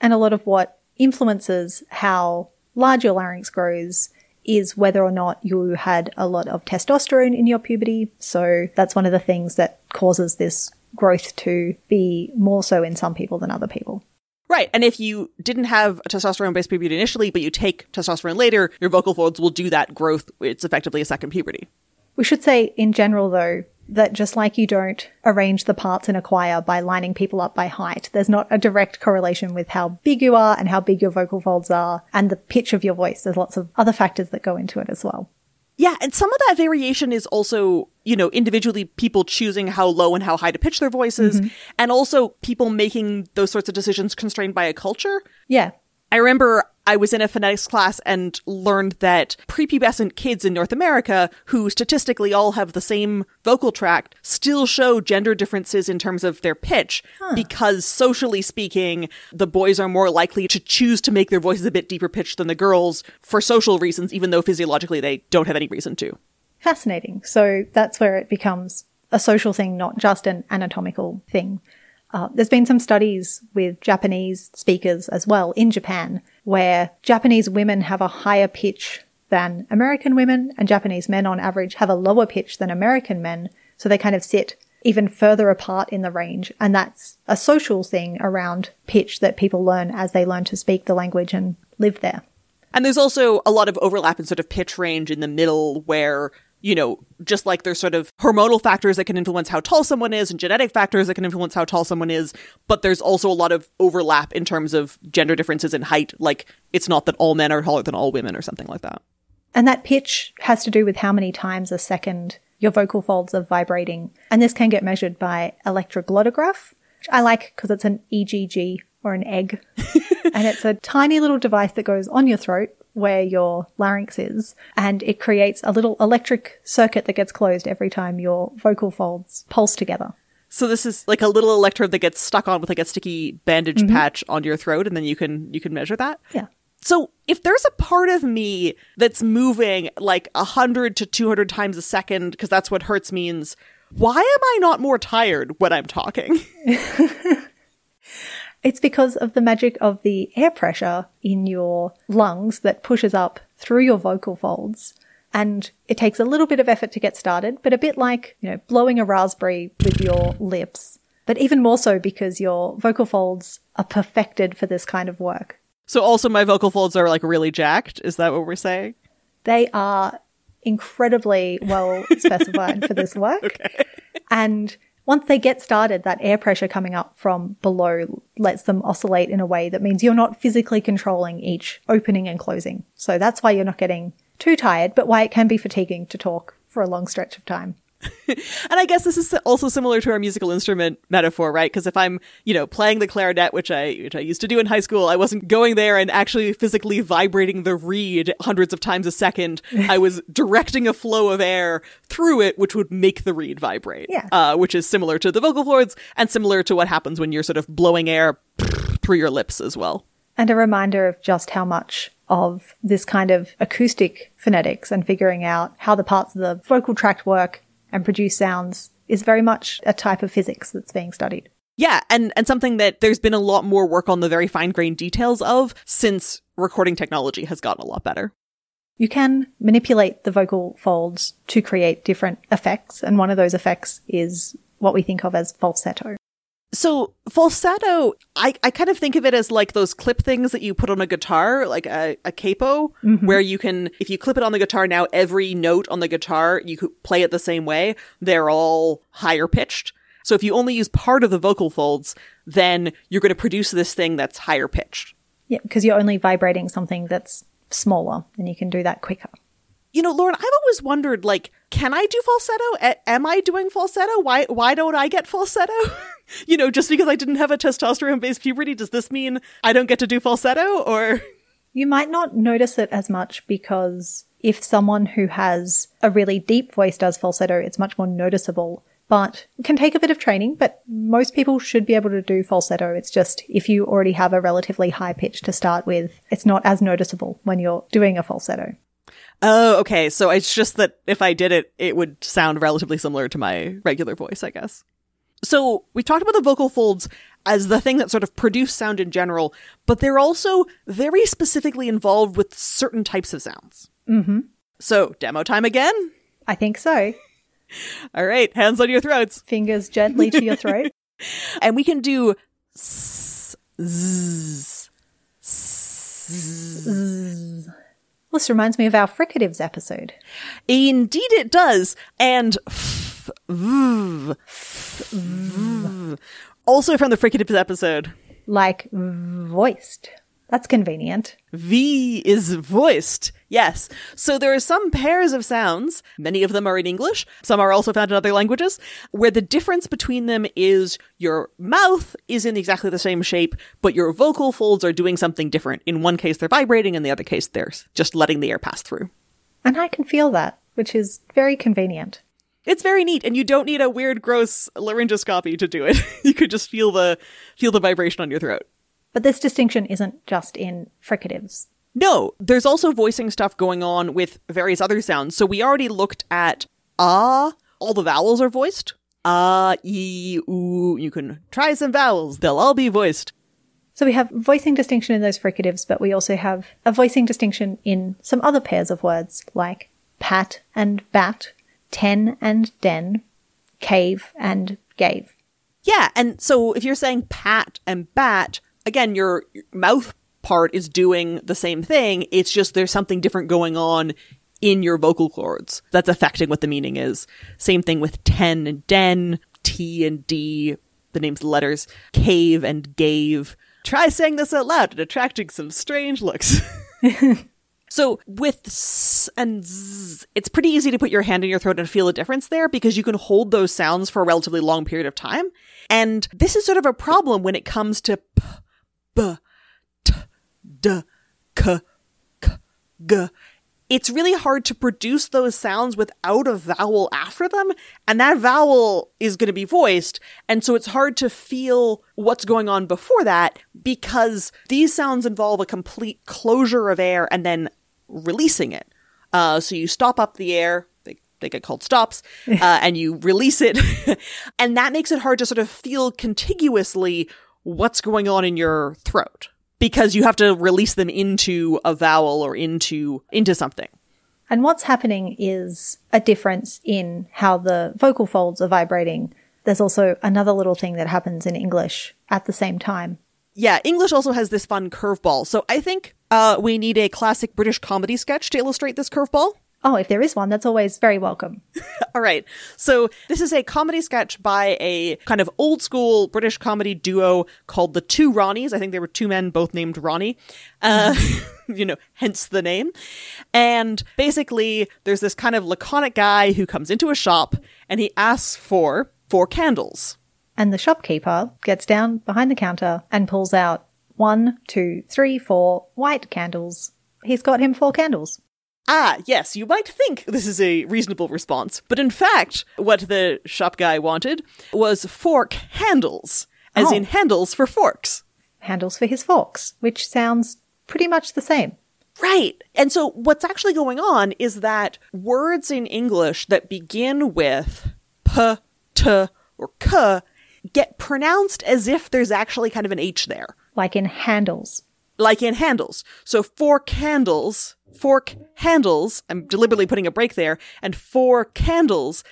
[0.00, 4.10] And a lot of what influences how large your larynx grows
[4.44, 8.10] is whether or not you had a lot of testosterone in your puberty.
[8.18, 12.94] So that's one of the things that causes this growth to be more so in
[12.94, 14.02] some people than other people.
[14.48, 14.70] Right.
[14.74, 18.70] And if you didn't have a testosterone based puberty initially, but you take testosterone later,
[18.80, 20.30] your vocal folds will do that growth.
[20.40, 21.68] It's effectively a second puberty.
[22.16, 26.16] We should say in general though, that just like you don't arrange the parts in
[26.16, 29.90] a choir by lining people up by height, there's not a direct correlation with how
[30.02, 32.94] big you are and how big your vocal folds are and the pitch of your
[32.94, 33.22] voice.
[33.22, 35.28] There's lots of other factors that go into it as well.
[35.76, 40.14] Yeah, and some of that variation is also, you know, individually people choosing how low
[40.14, 41.48] and how high to pitch their voices, mm-hmm.
[41.78, 45.22] and also people making those sorts of decisions constrained by a culture.
[45.48, 45.72] Yeah.
[46.14, 50.70] I remember I was in a phonetics class and learned that prepubescent kids in North
[50.70, 56.22] America, who statistically all have the same vocal tract, still show gender differences in terms
[56.22, 57.02] of their pitch
[57.34, 61.72] because socially speaking, the boys are more likely to choose to make their voices a
[61.72, 65.56] bit deeper pitched than the girls for social reasons, even though physiologically they don't have
[65.56, 66.16] any reason to.
[66.60, 67.24] Fascinating.
[67.24, 71.60] So that's where it becomes a social thing, not just an anatomical thing.
[72.14, 77.80] Uh, there's been some studies with Japanese speakers as well in Japan where Japanese women
[77.80, 82.24] have a higher pitch than American women and Japanese men on average have a lower
[82.24, 83.50] pitch than American men.
[83.76, 84.54] So they kind of sit
[84.84, 86.52] even further apart in the range.
[86.60, 90.84] And that's a social thing around pitch that people learn as they learn to speak
[90.84, 92.22] the language and live there.
[92.72, 95.80] And there's also a lot of overlap in sort of pitch range in the middle
[95.80, 96.30] where,
[96.64, 100.14] you know, just like there's sort of hormonal factors that can influence how tall someone
[100.14, 102.32] is and genetic factors that can influence how tall someone is,
[102.68, 106.14] but there's also a lot of overlap in terms of gender differences in height.
[106.18, 109.02] Like it's not that all men are taller than all women or something like that.
[109.54, 113.34] And that pitch has to do with how many times a second your vocal folds
[113.34, 114.10] are vibrating.
[114.30, 119.12] And this can get measured by electroglottograph, which I like because it's an EGG or
[119.12, 119.60] an egg.
[120.32, 124.54] and it's a tiny little device that goes on your throat where your larynx is.
[124.76, 129.44] And it creates a little electric circuit that gets closed every time your vocal folds
[129.50, 130.14] pulse together.
[130.48, 133.32] So this is like a little electrode that gets stuck on with like a sticky
[133.44, 133.94] bandage mm-hmm.
[133.94, 136.20] patch on your throat and then you can you can measure that.
[136.32, 136.46] Yeah.
[136.80, 141.82] So if there's a part of me that's moving like 100 to 200 times a
[141.82, 143.56] second because that's what hertz means,
[143.90, 146.40] why am I not more tired when I'm talking?
[148.64, 153.38] It's because of the magic of the air pressure in your lungs that pushes up
[153.58, 154.94] through your vocal folds.
[155.34, 158.36] And it takes a little bit of effort to get started, but a bit like,
[158.40, 160.98] you know, blowing a raspberry with your lips.
[161.26, 165.60] But even more so because your vocal folds are perfected for this kind of work.
[165.86, 168.00] So also my vocal folds are like really jacked.
[168.02, 168.94] Is that what we're saying?
[169.44, 170.18] They are
[170.62, 173.58] incredibly well specified for this work.
[174.30, 179.28] And once they get started, that air pressure coming up from below lets them oscillate
[179.28, 182.84] in a way that means you're not physically controlling each opening and closing.
[182.94, 186.18] So that's why you're not getting too tired, but why it can be fatiguing to
[186.18, 187.76] talk for a long stretch of time.
[188.70, 191.70] And I guess this is also similar to our musical instrument metaphor, right?
[191.70, 194.58] Because if I'm, you know, playing the clarinet, which I which I used to do
[194.58, 198.80] in high school, I wasn't going there and actually physically vibrating the reed hundreds of
[198.80, 199.60] times a second.
[199.88, 204.06] I was directing a flow of air through it, which would make the reed vibrate.
[204.08, 204.28] Yeah.
[204.32, 207.42] Uh, which is similar to the vocal cords and similar to what happens when you're
[207.42, 208.38] sort of blowing air
[209.02, 210.06] through your lips as well.
[210.36, 215.44] And a reminder of just how much of this kind of acoustic phonetics and figuring
[215.44, 217.63] out how the parts of the vocal tract work
[217.94, 221.48] and produce sounds is very much a type of physics that's being studied.
[221.76, 224.70] Yeah, and and something that there's been a lot more work on the very fine
[224.70, 228.32] grained details of since recording technology has gotten a lot better.
[228.96, 234.00] You can manipulate the vocal folds to create different effects, and one of those effects
[234.06, 236.16] is what we think of as falsetto.
[236.74, 240.60] So falsetto, I, I kind of think of it as like those clip things that
[240.60, 243.24] you put on a guitar, like a, a capo, mm-hmm.
[243.24, 246.08] where you can, if you clip it on the guitar now, every note on the
[246.08, 247.94] guitar, you could play it the same way.
[248.20, 249.92] They're all higher pitched.
[250.24, 252.14] So if you only use part of the vocal folds,
[252.46, 255.14] then you're going to produce this thing that's higher pitched.
[255.48, 259.28] Yeah, because you're only vibrating something that's smaller, and you can do that quicker.
[259.94, 262.64] You know, Lauren, I've always wondered, like, can I do falsetto?
[262.82, 264.20] A- am I doing falsetto?
[264.20, 265.72] Why, why don't I get falsetto?
[266.48, 269.72] you know, just because I didn't have a testosterone based puberty, does this mean I
[269.72, 271.22] don't get to do falsetto or?
[271.72, 276.74] You might not notice it as much because if someone who has a really deep
[276.74, 278.84] voice does falsetto, it's much more noticeable.
[279.08, 282.42] But can take a bit of training, but most people should be able to do
[282.42, 282.94] falsetto.
[282.94, 286.64] It's just if you already have a relatively high pitch to start with, it's not
[286.64, 288.74] as noticeable when you're doing a falsetto.
[289.42, 290.08] Oh, okay.
[290.10, 293.76] So it's just that if I did it, it would sound relatively similar to my
[293.84, 294.84] regular voice, I guess.
[295.42, 297.08] So we talked about the vocal folds
[297.44, 299.52] as the thing that sort of produce sound in general,
[299.84, 303.90] but they're also very specifically involved with certain types of sounds.
[304.08, 304.40] Mm-hmm.
[304.80, 306.12] So demo time again.
[306.46, 307.12] I think so.
[308.14, 310.92] All right, hands on your throats, Fingers gently to your throat.
[311.62, 312.34] and we can do
[312.76, 314.90] s, zzz,
[318.38, 318.44] zzz.
[318.44, 320.12] This reminds me of our fricatives episode.
[320.68, 321.96] Indeed, it does.
[322.18, 326.16] And f, v, f, v.
[326.66, 328.12] also from the fricatives episode.
[328.46, 330.10] Like voiced.
[330.48, 331.36] That's convenient.
[331.52, 333.32] V is voiced.
[333.54, 333.88] Yes.
[334.16, 337.70] So there are some pairs of sounds, many of them are in English, some are
[337.70, 338.80] also found in other languages,
[339.12, 343.94] where the difference between them is your mouth is in exactly the same shape, but
[343.94, 345.82] your vocal folds are doing something different.
[345.86, 348.82] In one case, they're vibrating, in the other case, they're just letting the air pass
[348.82, 349.08] through.
[349.64, 352.22] And I can feel that, which is very convenient.
[352.64, 356.04] It's very neat, and you don't need a weird, gross laryngoscopy to do it.
[356.24, 357.18] you could just feel the
[357.56, 358.66] feel the vibration on your throat.
[359.12, 361.68] But this distinction isn't just in fricatives.
[361.94, 365.36] No, there's also voicing stuff going on with various other sounds.
[365.36, 366.66] So we already looked at
[366.98, 368.94] ah, all the vowels are voiced.
[369.24, 370.96] Ah, e, oo.
[370.98, 373.32] You can try some vowels, they'll all be voiced.
[373.94, 377.78] So we have voicing distinction in those fricatives, but we also have a voicing distinction
[377.84, 381.52] in some other pairs of words like pat and bat,
[381.92, 383.22] ten and den,
[383.78, 385.36] cave and gave.
[385.84, 390.12] Yeah, and so if you're saying pat and bat, again, your mouth
[390.44, 392.26] part is doing the same thing.
[392.30, 394.12] It's just there's something different going on
[394.60, 397.26] in your vocal cords that's affecting what the meaning is.
[397.58, 400.76] Same thing with ten and den, T and D,
[401.12, 403.56] the names the letters, cave and gave.
[403.82, 406.60] Try saying this out loud and attracting some strange looks.
[407.90, 411.78] so with s and z, it's pretty easy to put your hand in your throat
[411.78, 414.84] and feel a difference there because you can hold those sounds for a relatively long
[414.84, 415.46] period of time.
[415.90, 418.42] And this is sort of a problem when it comes to p,
[419.14, 419.36] b,
[420.84, 421.00] d,
[421.56, 421.80] k,
[422.42, 422.52] k,
[423.06, 423.26] g.
[423.88, 427.70] It's really hard to produce those sounds without a vowel after them,
[428.06, 432.44] and that vowel is going to be voiced, and so it's hard to feel what's
[432.44, 437.70] going on before that because these sounds involve a complete closure of air and then
[438.08, 438.92] releasing it.
[439.32, 443.16] Uh, so you stop up the air, they, they get called stops, uh, and you
[443.16, 443.78] release it,
[444.58, 447.28] and that makes it hard to sort of feel contiguously
[447.62, 452.42] what's going on in your throat because you have to release them into a vowel
[452.42, 453.88] or into into something.
[454.50, 459.32] And what's happening is a difference in how the vocal folds are vibrating.
[459.64, 463.18] There's also another little thing that happens in English at the same time.
[463.54, 465.46] Yeah, English also has this fun curveball.
[465.46, 469.54] So I think uh, we need a classic British comedy sketch to illustrate this curveball.
[469.86, 471.60] Oh, if there is one, that's always very welcome.
[472.14, 472.44] All right.
[472.76, 477.44] So this is a comedy sketch by a kind of old school British comedy duo
[477.66, 478.72] called the Two Ronnies.
[478.72, 480.38] I think they were two men, both named Ronnie.
[480.80, 481.14] Uh,
[481.68, 482.92] you know, hence the name.
[483.52, 487.54] And basically, there's this kind of laconic guy who comes into a shop
[487.88, 490.16] and he asks for four candles.
[490.56, 495.86] And the shopkeeper gets down behind the counter and pulls out one, two, three, four
[495.94, 496.92] white candles.
[497.24, 498.40] He's got him four candles.
[498.86, 503.40] Ah, yes, you might think this is a reasonable response, but in fact, what the
[503.46, 504.42] shop guy wanted
[504.72, 506.94] was fork handles, as Oh.
[506.94, 508.24] in handles for forks.
[508.60, 511.76] Handles for his forks, which sounds pretty much the same.
[512.20, 512.62] Right.
[512.74, 517.88] And so what's actually going on is that words in English that begin with
[518.24, 518.56] p,
[518.94, 519.26] t,
[519.58, 520.20] or k
[520.72, 524.82] get pronounced as if there's actually kind of an H there, Like in handles.
[525.18, 526.04] like in handles.
[526.24, 532.24] So fork handles, fork handles, I'm deliberately putting a break there, and four candles,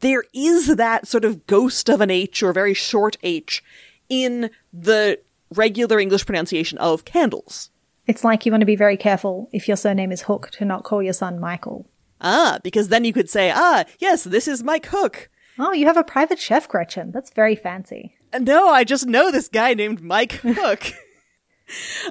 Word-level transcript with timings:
there 0.00 0.24
is 0.32 0.76
that 0.76 1.06
sort 1.08 1.24
of 1.24 1.46
ghost 1.46 1.88
of 1.88 2.00
an 2.00 2.10
H 2.10 2.42
or 2.42 2.52
very 2.52 2.74
short 2.74 3.16
H 3.22 3.62
in 4.08 4.50
the 4.72 5.20
regular 5.50 5.98
English 5.98 6.26
pronunciation 6.26 6.78
of 6.78 7.04
candles. 7.04 7.70
It's 8.06 8.24
like 8.24 8.44
you 8.44 8.52
want 8.52 8.60
to 8.60 8.66
be 8.66 8.76
very 8.76 8.96
careful 8.96 9.48
if 9.52 9.66
your 9.66 9.76
surname 9.76 10.12
is 10.12 10.22
Hook 10.22 10.50
to 10.52 10.64
not 10.64 10.84
call 10.84 11.02
your 11.02 11.12
son 11.14 11.40
Michael. 11.40 11.86
Ah, 12.20 12.58
because 12.62 12.88
then 12.88 13.04
you 13.04 13.12
could 13.12 13.30
say, 13.30 13.50
ah, 13.54 13.84
yes, 13.98 14.24
this 14.24 14.46
is 14.46 14.62
Mike 14.62 14.86
Hook. 14.86 15.30
Oh, 15.58 15.72
you 15.72 15.86
have 15.86 15.96
a 15.96 16.04
private 16.04 16.38
chef, 16.38 16.68
Gretchen. 16.68 17.12
That's 17.12 17.30
very 17.30 17.56
fancy. 17.56 18.16
No, 18.38 18.68
I 18.68 18.84
just 18.84 19.06
know 19.06 19.30
this 19.30 19.48
guy 19.48 19.74
named 19.74 20.02
Mike 20.02 20.32
Hook. 20.32 20.92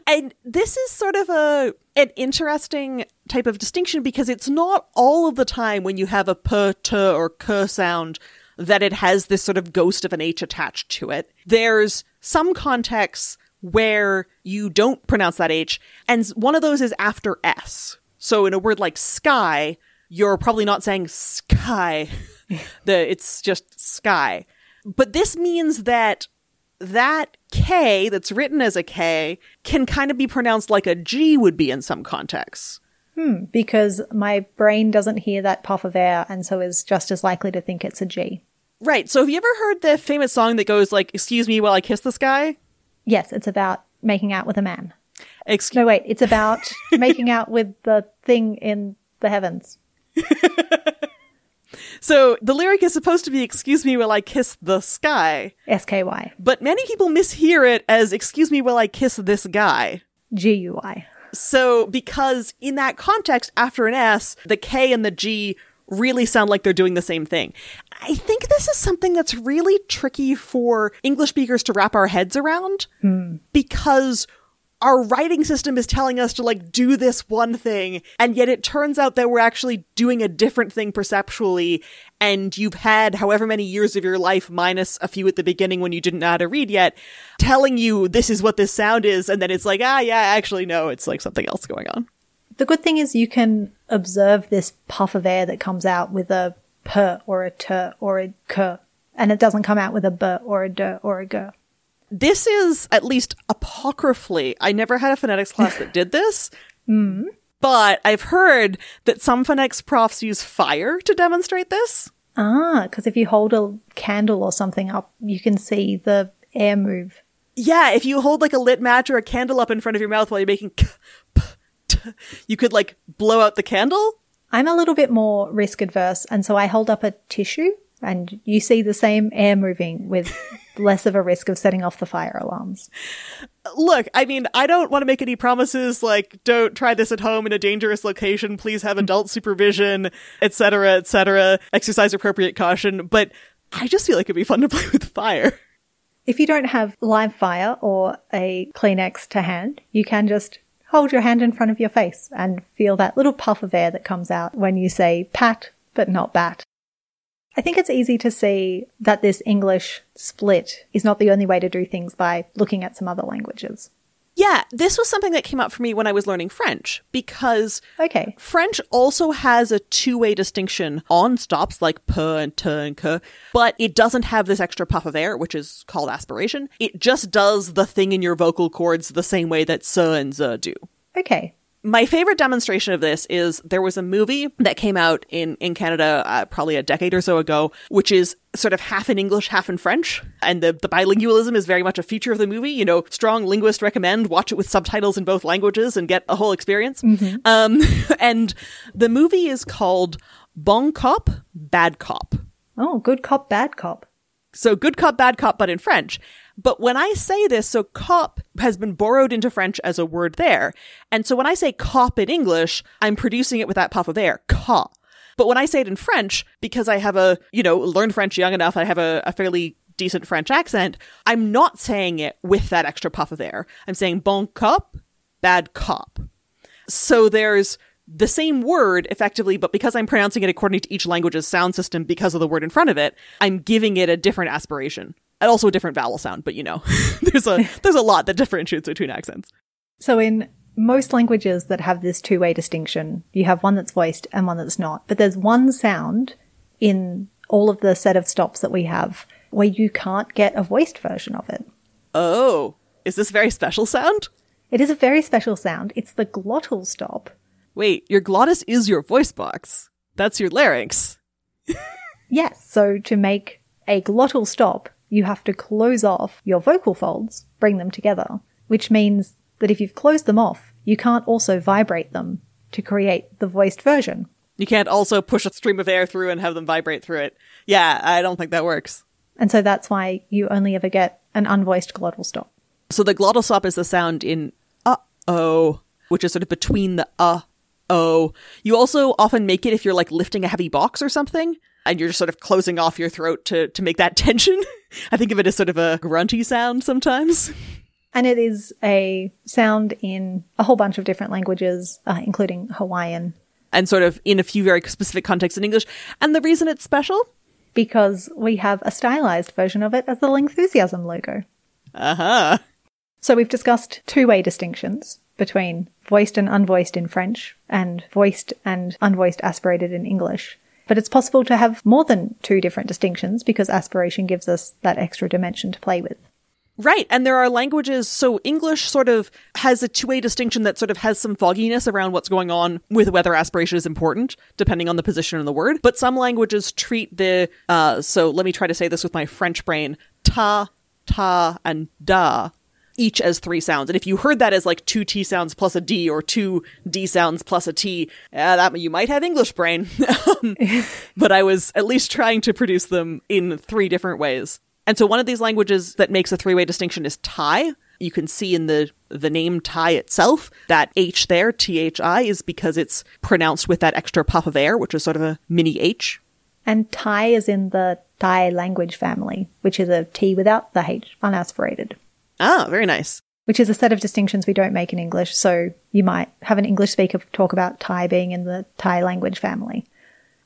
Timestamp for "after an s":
63.55-64.35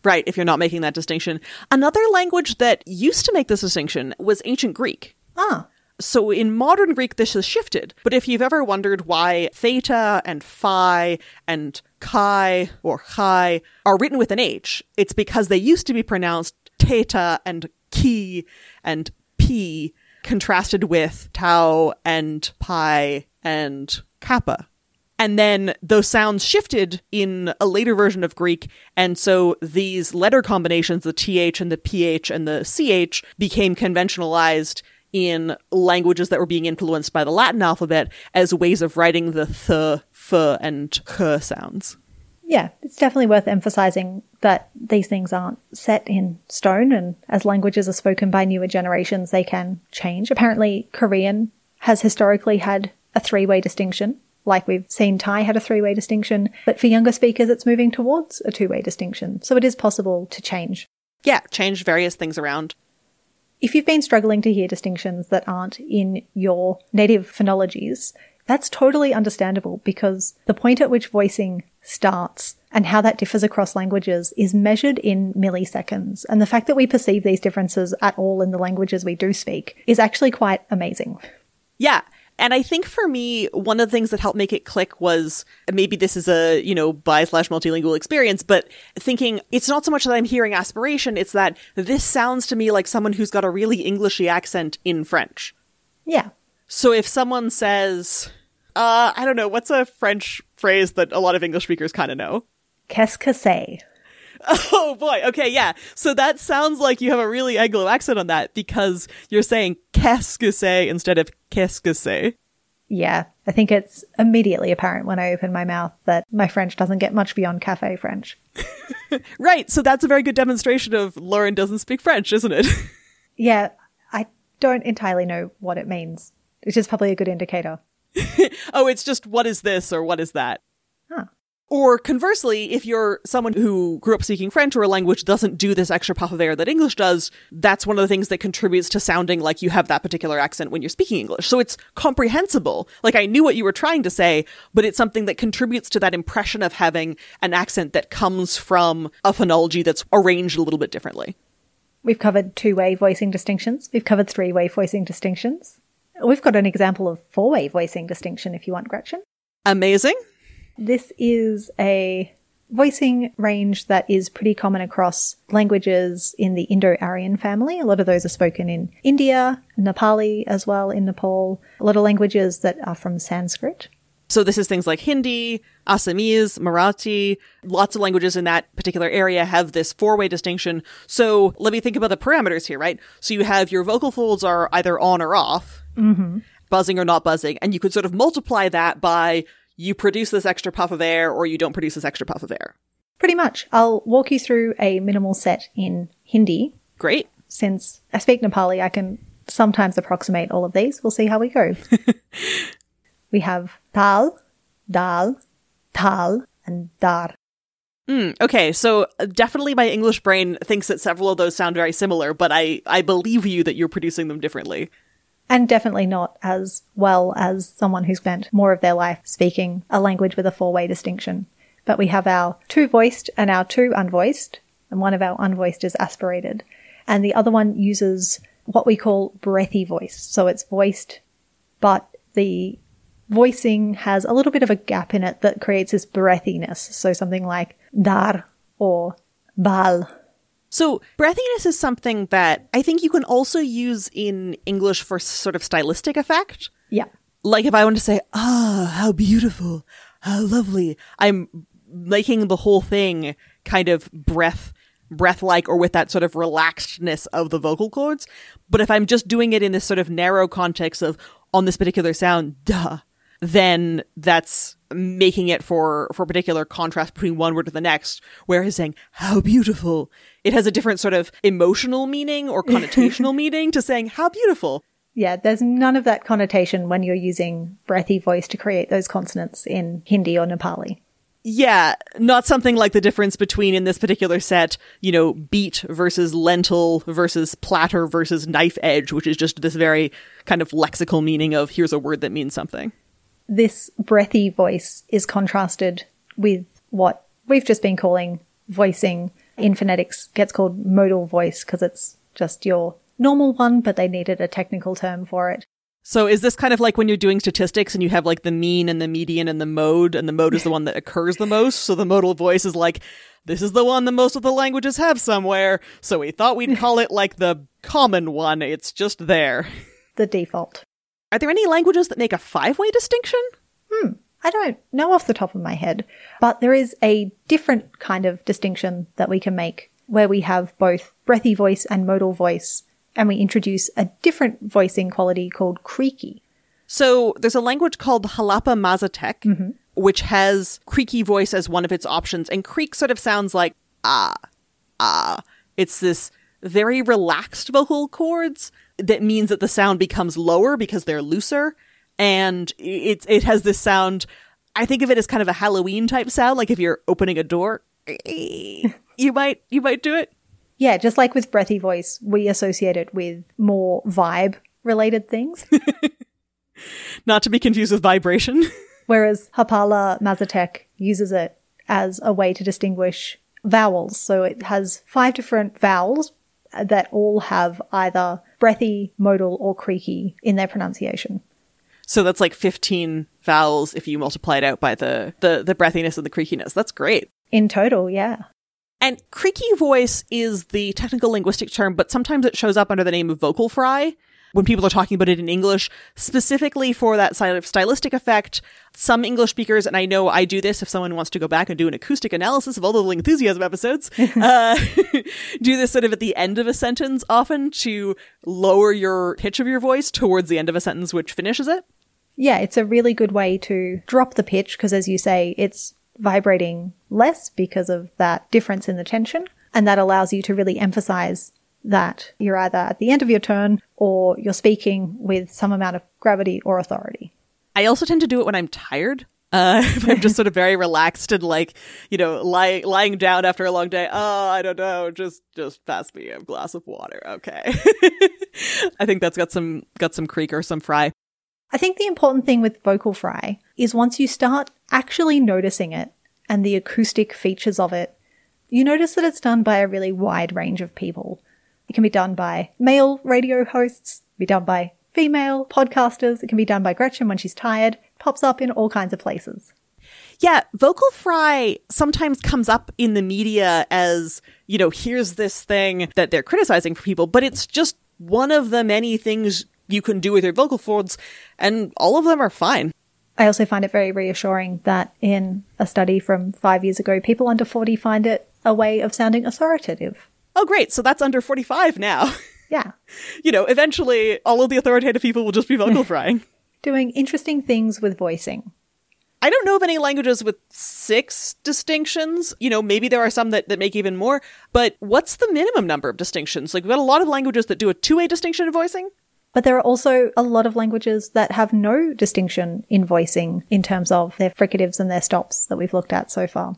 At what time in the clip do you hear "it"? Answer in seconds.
59.58-59.64, 84.54-84.64, 122.52-122.68, 125.80-125.88, 235.24-235.42, 259.54-259.64, 265.50-265.64, 270.44-270.54, 305.50-305.66, 317.00-317.12, 352.78-353.26, 353.30-353.44, 355.12-355.18, 360.16-360.34, 362.98-363.14, 371.32-371.58, 374.44-374.64, 384.58-384.64, 392.46-392.58, 395.30-395.40, 411.68-411.86, 428.40-428.46, 445.92-446.14, 447.94-448.18, 451.88-451.94, 454.22-454.36, 456.44-456.48, 473.86-473.92, 478.26-478.50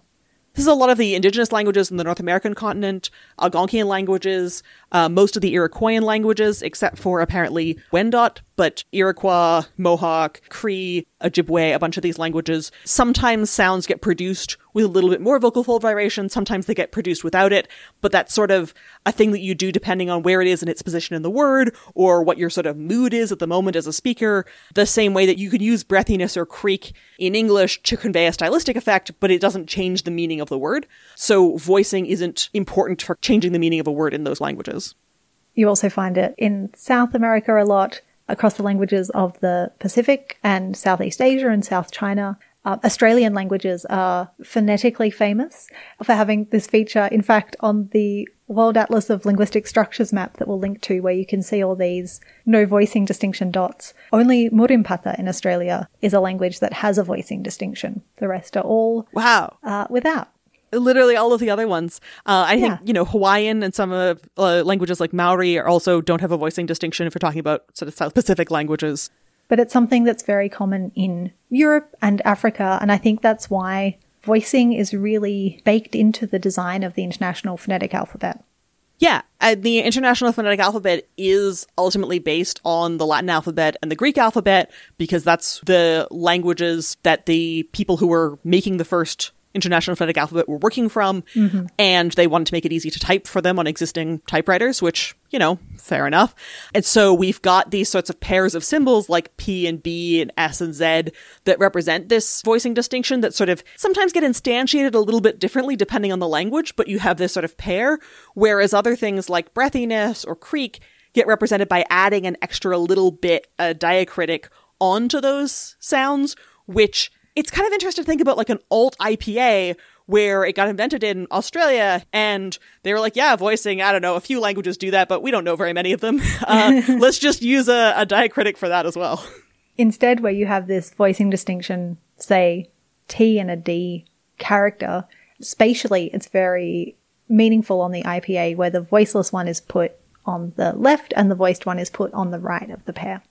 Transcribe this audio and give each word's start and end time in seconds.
This 0.59 0.65
is 0.65 0.73
a 0.73 0.73
lot 0.73 0.89
of 0.89 0.97
the 0.97 1.15
indigenous 1.15 1.53
languages 1.53 1.89
in 1.89 1.95
the 1.95 2.03
North 2.03 2.19
American 2.19 2.53
continent, 2.53 3.09
Algonquian 3.39 3.85
languages, 3.85 4.61
uh, 4.91 5.09
most 5.09 5.35
of 5.35 5.41
the 5.41 5.53
Iroquoian 5.53 6.01
languages, 6.01 6.61
except 6.61 6.97
for 6.97 7.21
apparently 7.21 7.77
Wendat, 7.91 8.39
but 8.55 8.83
Iroquois, 8.91 9.63
Mohawk, 9.77 10.41
Cree, 10.49 11.07
Ojibwe, 11.23 11.73
a 11.73 11.79
bunch 11.79 11.95
of 11.95 12.03
these 12.03 12.19
languages, 12.19 12.73
sometimes 12.83 13.49
sounds 13.49 13.87
get 13.87 14.01
produced 14.01 14.57
with 14.73 14.83
a 14.85 14.89
little 14.89 15.09
bit 15.09 15.21
more 15.21 15.39
vocal 15.39 15.63
fold 15.63 15.81
vibration. 15.81 16.29
Sometimes 16.29 16.65
they 16.65 16.73
get 16.73 16.91
produced 16.91 17.23
without 17.23 17.53
it, 17.53 17.67
but 18.01 18.11
that's 18.11 18.33
sort 18.33 18.51
of 18.51 18.73
a 19.05 19.11
thing 19.11 19.31
that 19.31 19.39
you 19.39 19.55
do 19.55 19.71
depending 19.71 20.09
on 20.09 20.23
where 20.23 20.41
it 20.41 20.47
is 20.47 20.61
in 20.61 20.69
its 20.69 20.81
position 20.81 21.15
in 21.15 21.21
the 21.21 21.29
word 21.29 21.75
or 21.95 22.21
what 22.21 22.37
your 22.37 22.49
sort 22.49 22.65
of 22.65 22.77
mood 22.77 23.13
is 23.13 23.31
at 23.31 23.39
the 23.39 23.47
moment 23.47 23.75
as 23.75 23.87
a 23.87 23.93
speaker. 23.93 24.45
The 24.73 24.85
same 24.85 25.13
way 25.13 25.25
that 25.25 25.37
you 25.37 25.49
could 25.49 25.61
use 25.61 25.83
breathiness 25.83 26.35
or 26.35 26.45
creak 26.45 26.93
in 27.17 27.35
English 27.35 27.81
to 27.83 27.97
convey 27.97 28.27
a 28.27 28.33
stylistic 28.33 28.75
effect, 28.75 29.11
but 29.19 29.31
it 29.31 29.41
doesn't 29.41 29.67
change 29.67 30.03
the 30.03 30.11
meaning 30.11 30.41
of 30.41 30.49
the 30.49 30.59
word. 30.59 30.85
So 31.15 31.57
voicing 31.57 32.05
isn't 32.05 32.49
important 32.53 33.01
for 33.01 33.15
changing 33.21 33.53
the 33.53 33.59
meaning 33.59 33.79
of 33.79 33.87
a 33.87 33.91
word 33.91 34.13
in 34.13 34.23
those 34.23 34.41
languages. 34.41 34.78
You 35.53 35.67
also 35.67 35.89
find 35.89 36.17
it 36.17 36.35
in 36.37 36.69
South 36.75 37.13
America 37.13 37.61
a 37.61 37.65
lot, 37.65 38.01
across 38.29 38.53
the 38.53 38.63
languages 38.63 39.09
of 39.09 39.37
the 39.39 39.71
Pacific 39.79 40.37
and 40.43 40.77
Southeast 40.77 41.19
Asia 41.19 41.49
and 41.49 41.65
South 41.65 41.91
China. 41.91 42.37
Uh, 42.63 42.77
Australian 42.83 43.33
languages 43.33 43.85
are 43.89 44.29
phonetically 44.43 45.09
famous 45.09 45.67
for 46.03 46.13
having 46.13 46.45
this 46.45 46.67
feature. 46.67 47.07
In 47.11 47.21
fact, 47.21 47.55
on 47.61 47.89
the 47.91 48.29
World 48.47 48.77
Atlas 48.77 49.09
of 49.09 49.25
Linguistic 49.25 49.65
Structures 49.65 50.11
map 50.11 50.37
that 50.37 50.47
we'll 50.47 50.59
link 50.59 50.81
to, 50.81 50.99
where 50.99 51.13
you 51.13 51.25
can 51.25 51.41
see 51.41 51.63
all 51.63 51.75
these 51.75 52.19
no 52.45 52.65
voicing 52.65 53.05
distinction 53.05 53.51
dots, 53.51 53.93
only 54.11 54.49
Murrinh-Patha 54.49 55.17
in 55.17 55.27
Australia 55.27 55.87
is 56.01 56.13
a 56.13 56.19
language 56.19 56.59
that 56.59 56.73
has 56.73 56.97
a 56.97 57.03
voicing 57.03 57.41
distinction. 57.41 58.01
The 58.17 58.27
rest 58.27 58.57
are 58.57 58.63
all 58.63 59.07
wow 59.13 59.57
uh, 59.63 59.87
without 59.89 60.29
literally 60.71 61.15
all 61.15 61.33
of 61.33 61.39
the 61.39 61.49
other 61.49 61.67
ones. 61.67 61.99
Uh, 62.25 62.45
I 62.47 62.59
think, 62.59 62.79
you 62.85 62.93
know, 62.93 63.05
Hawaiian 63.05 63.63
and 63.63 63.73
some 63.73 63.91
of 63.91 64.21
uh, 64.37 64.63
languages 64.63 64.99
like 64.99 65.13
Maori 65.13 65.57
are 65.57 65.67
also 65.67 66.01
don't 66.01 66.21
have 66.21 66.31
a 66.31 66.37
voicing 66.37 66.65
distinction 66.65 67.07
if 67.07 67.15
we're 67.15 67.19
talking 67.19 67.39
about 67.39 67.65
sort 67.75 67.87
of 67.87 67.93
South 67.93 68.13
Pacific 68.13 68.51
languages. 68.51 69.09
But 69.47 69.59
it's 69.59 69.73
something 69.73 70.03
that's 70.03 70.23
very 70.23 70.47
common 70.47 70.91
in 70.95 71.31
Europe 71.49 71.95
and 72.01 72.21
Africa. 72.25 72.77
And 72.81 72.91
I 72.91 72.97
think 72.97 73.21
that's 73.21 73.49
why 73.49 73.97
voicing 74.21 74.73
is 74.73 74.93
really 74.93 75.61
baked 75.65 75.95
into 75.95 76.27
the 76.27 76.39
design 76.39 76.83
of 76.83 76.93
the 76.93 77.03
International 77.03 77.57
Phonetic 77.57 77.93
Alphabet. 77.93 78.43
Yeah, 78.99 79.21
uh, 79.39 79.55
the 79.57 79.79
International 79.79 80.33
Phonetic 80.33 80.59
Alphabet 80.59 81.07
is 81.17 81.65
ultimately 81.77 82.19
based 82.19 82.59
on 82.65 82.97
the 82.97 83.05
Latin 83.05 83.29
alphabet 83.29 83.77
and 83.81 83.89
the 83.89 83.95
Greek 83.95 84.17
alphabet 84.17 84.69
because 84.97 85.23
that's 85.23 85.61
the 85.61 86.05
languages 86.11 86.97
that 87.03 87.25
the 87.25 87.63
people 87.71 87.97
who 87.97 88.07
were 88.07 88.37
making 88.43 88.75
the 88.75 88.83
first 88.83 89.31
International 89.53 89.95
Phonetic 89.95 90.17
Alphabet 90.17 90.47
were 90.47 90.57
working 90.57 90.89
from, 90.89 91.23
mm-hmm. 91.33 91.65
and 91.77 92.11
they 92.11 92.27
wanted 92.27 92.45
to 92.47 92.53
make 92.53 92.65
it 92.65 92.71
easy 92.71 92.89
to 92.91 92.99
type 92.99 93.27
for 93.27 93.41
them 93.41 93.57
on 93.57 93.65
existing 93.65 94.19
typewriters, 94.27 94.81
which, 94.81 95.15
you 95.31 95.39
know, 95.39 95.57
fair 95.77 96.05
enough. 96.05 96.35
And 96.75 96.85
so 96.85 97.13
we've 97.13 97.41
got 97.41 97.71
these 97.71 97.89
sorts 97.89 98.09
of 98.09 98.19
pairs 98.19 98.53
of 98.53 98.63
symbols 98.63 99.09
like 99.09 99.35
P 99.37 99.65
and 99.67 99.81
B 99.81 100.21
and 100.21 100.31
S 100.37 100.61
and 100.61 100.73
Z 100.73 101.11
that 101.45 101.59
represent 101.59 102.09
this 102.09 102.41
voicing 102.43 102.73
distinction 102.73 103.21
that 103.21 103.33
sort 103.33 103.49
of 103.49 103.63
sometimes 103.75 104.13
get 104.13 104.23
instantiated 104.23 104.93
a 104.93 104.99
little 104.99 105.21
bit 105.21 105.39
differently 105.39 105.75
depending 105.75 106.11
on 106.11 106.19
the 106.19 106.27
language, 106.27 106.75
but 106.75 106.87
you 106.87 106.99
have 106.99 107.17
this 107.17 107.33
sort 107.33 107.45
of 107.45 107.57
pair, 107.57 107.99
whereas 108.35 108.73
other 108.73 108.95
things 108.95 109.29
like 109.29 109.53
breathiness 109.53 110.27
or 110.27 110.35
creak 110.35 110.79
get 111.13 111.27
represented 111.27 111.67
by 111.67 111.85
adding 111.89 112.27
an 112.27 112.37
extra 112.41 112.77
little 112.77 113.11
bit, 113.11 113.47
a 113.57 113.73
diacritic 113.73 114.45
onto 114.79 115.19
those 115.19 115.75
sounds, 115.79 116.35
which 116.67 117.11
it's 117.39 117.51
kind 117.51 117.65
of 117.65 117.71
interesting 117.71 118.03
to 118.03 118.05
think 118.05 118.19
about 118.19 118.35
like 118.35 118.49
an 118.49 118.59
alt 118.69 118.97
IPA 118.99 119.77
where 120.07 120.43
it 120.43 120.55
got 120.55 120.67
invented 120.67 121.05
in 121.05 121.25
Australia 121.31 122.03
and 122.11 122.59
they 122.83 122.91
were 122.91 122.99
like, 122.99 123.15
yeah, 123.15 123.37
voicing, 123.37 123.81
I 123.81 123.93
don't 123.93 124.01
know, 124.01 124.15
a 124.15 124.19
few 124.19 124.41
languages 124.41 124.75
do 124.75 124.91
that, 124.91 125.07
but 125.07 125.23
we 125.23 125.31
don't 125.31 125.45
know 125.45 125.55
very 125.55 125.71
many 125.71 125.93
of 125.93 126.01
them. 126.01 126.19
Uh, 126.49 126.81
let's 126.99 127.19
just 127.19 127.41
use 127.41 127.67
a, 127.69 127.93
a 127.95 128.05
diacritic 128.05 128.57
for 128.57 128.67
that 128.69 128.85
as 128.85 128.95
well. 128.95 129.23
Instead, 129.77 130.21
where 130.21 130.31
you 130.31 130.47
have 130.47 130.67
this 130.67 130.89
voicing 130.91 131.29
distinction, 131.29 131.97
say 132.17 132.69
T 133.07 133.39
and 133.39 133.51
a 133.51 133.55
D 133.55 134.05
character, 134.37 135.05
spatially, 135.39 136.09
it's 136.11 136.27
very 136.27 136.95
meaningful 137.27 137.81
on 137.81 137.91
the 137.91 138.01
IPA 138.03 138.55
where 138.55 138.71
the 138.71 138.81
voiceless 138.81 139.31
one 139.31 139.47
is 139.47 139.61
put 139.61 139.91
on 140.25 140.53
the 140.55 140.73
left 140.73 141.13
and 141.15 141.29
the 141.29 141.35
voiced 141.35 141.65
one 141.65 141.77
is 141.77 141.89
put 141.89 142.11
on 142.13 142.31
the 142.31 142.39
right 142.39 142.69
of 142.71 142.83
the 142.85 142.93
pair. 142.93 143.21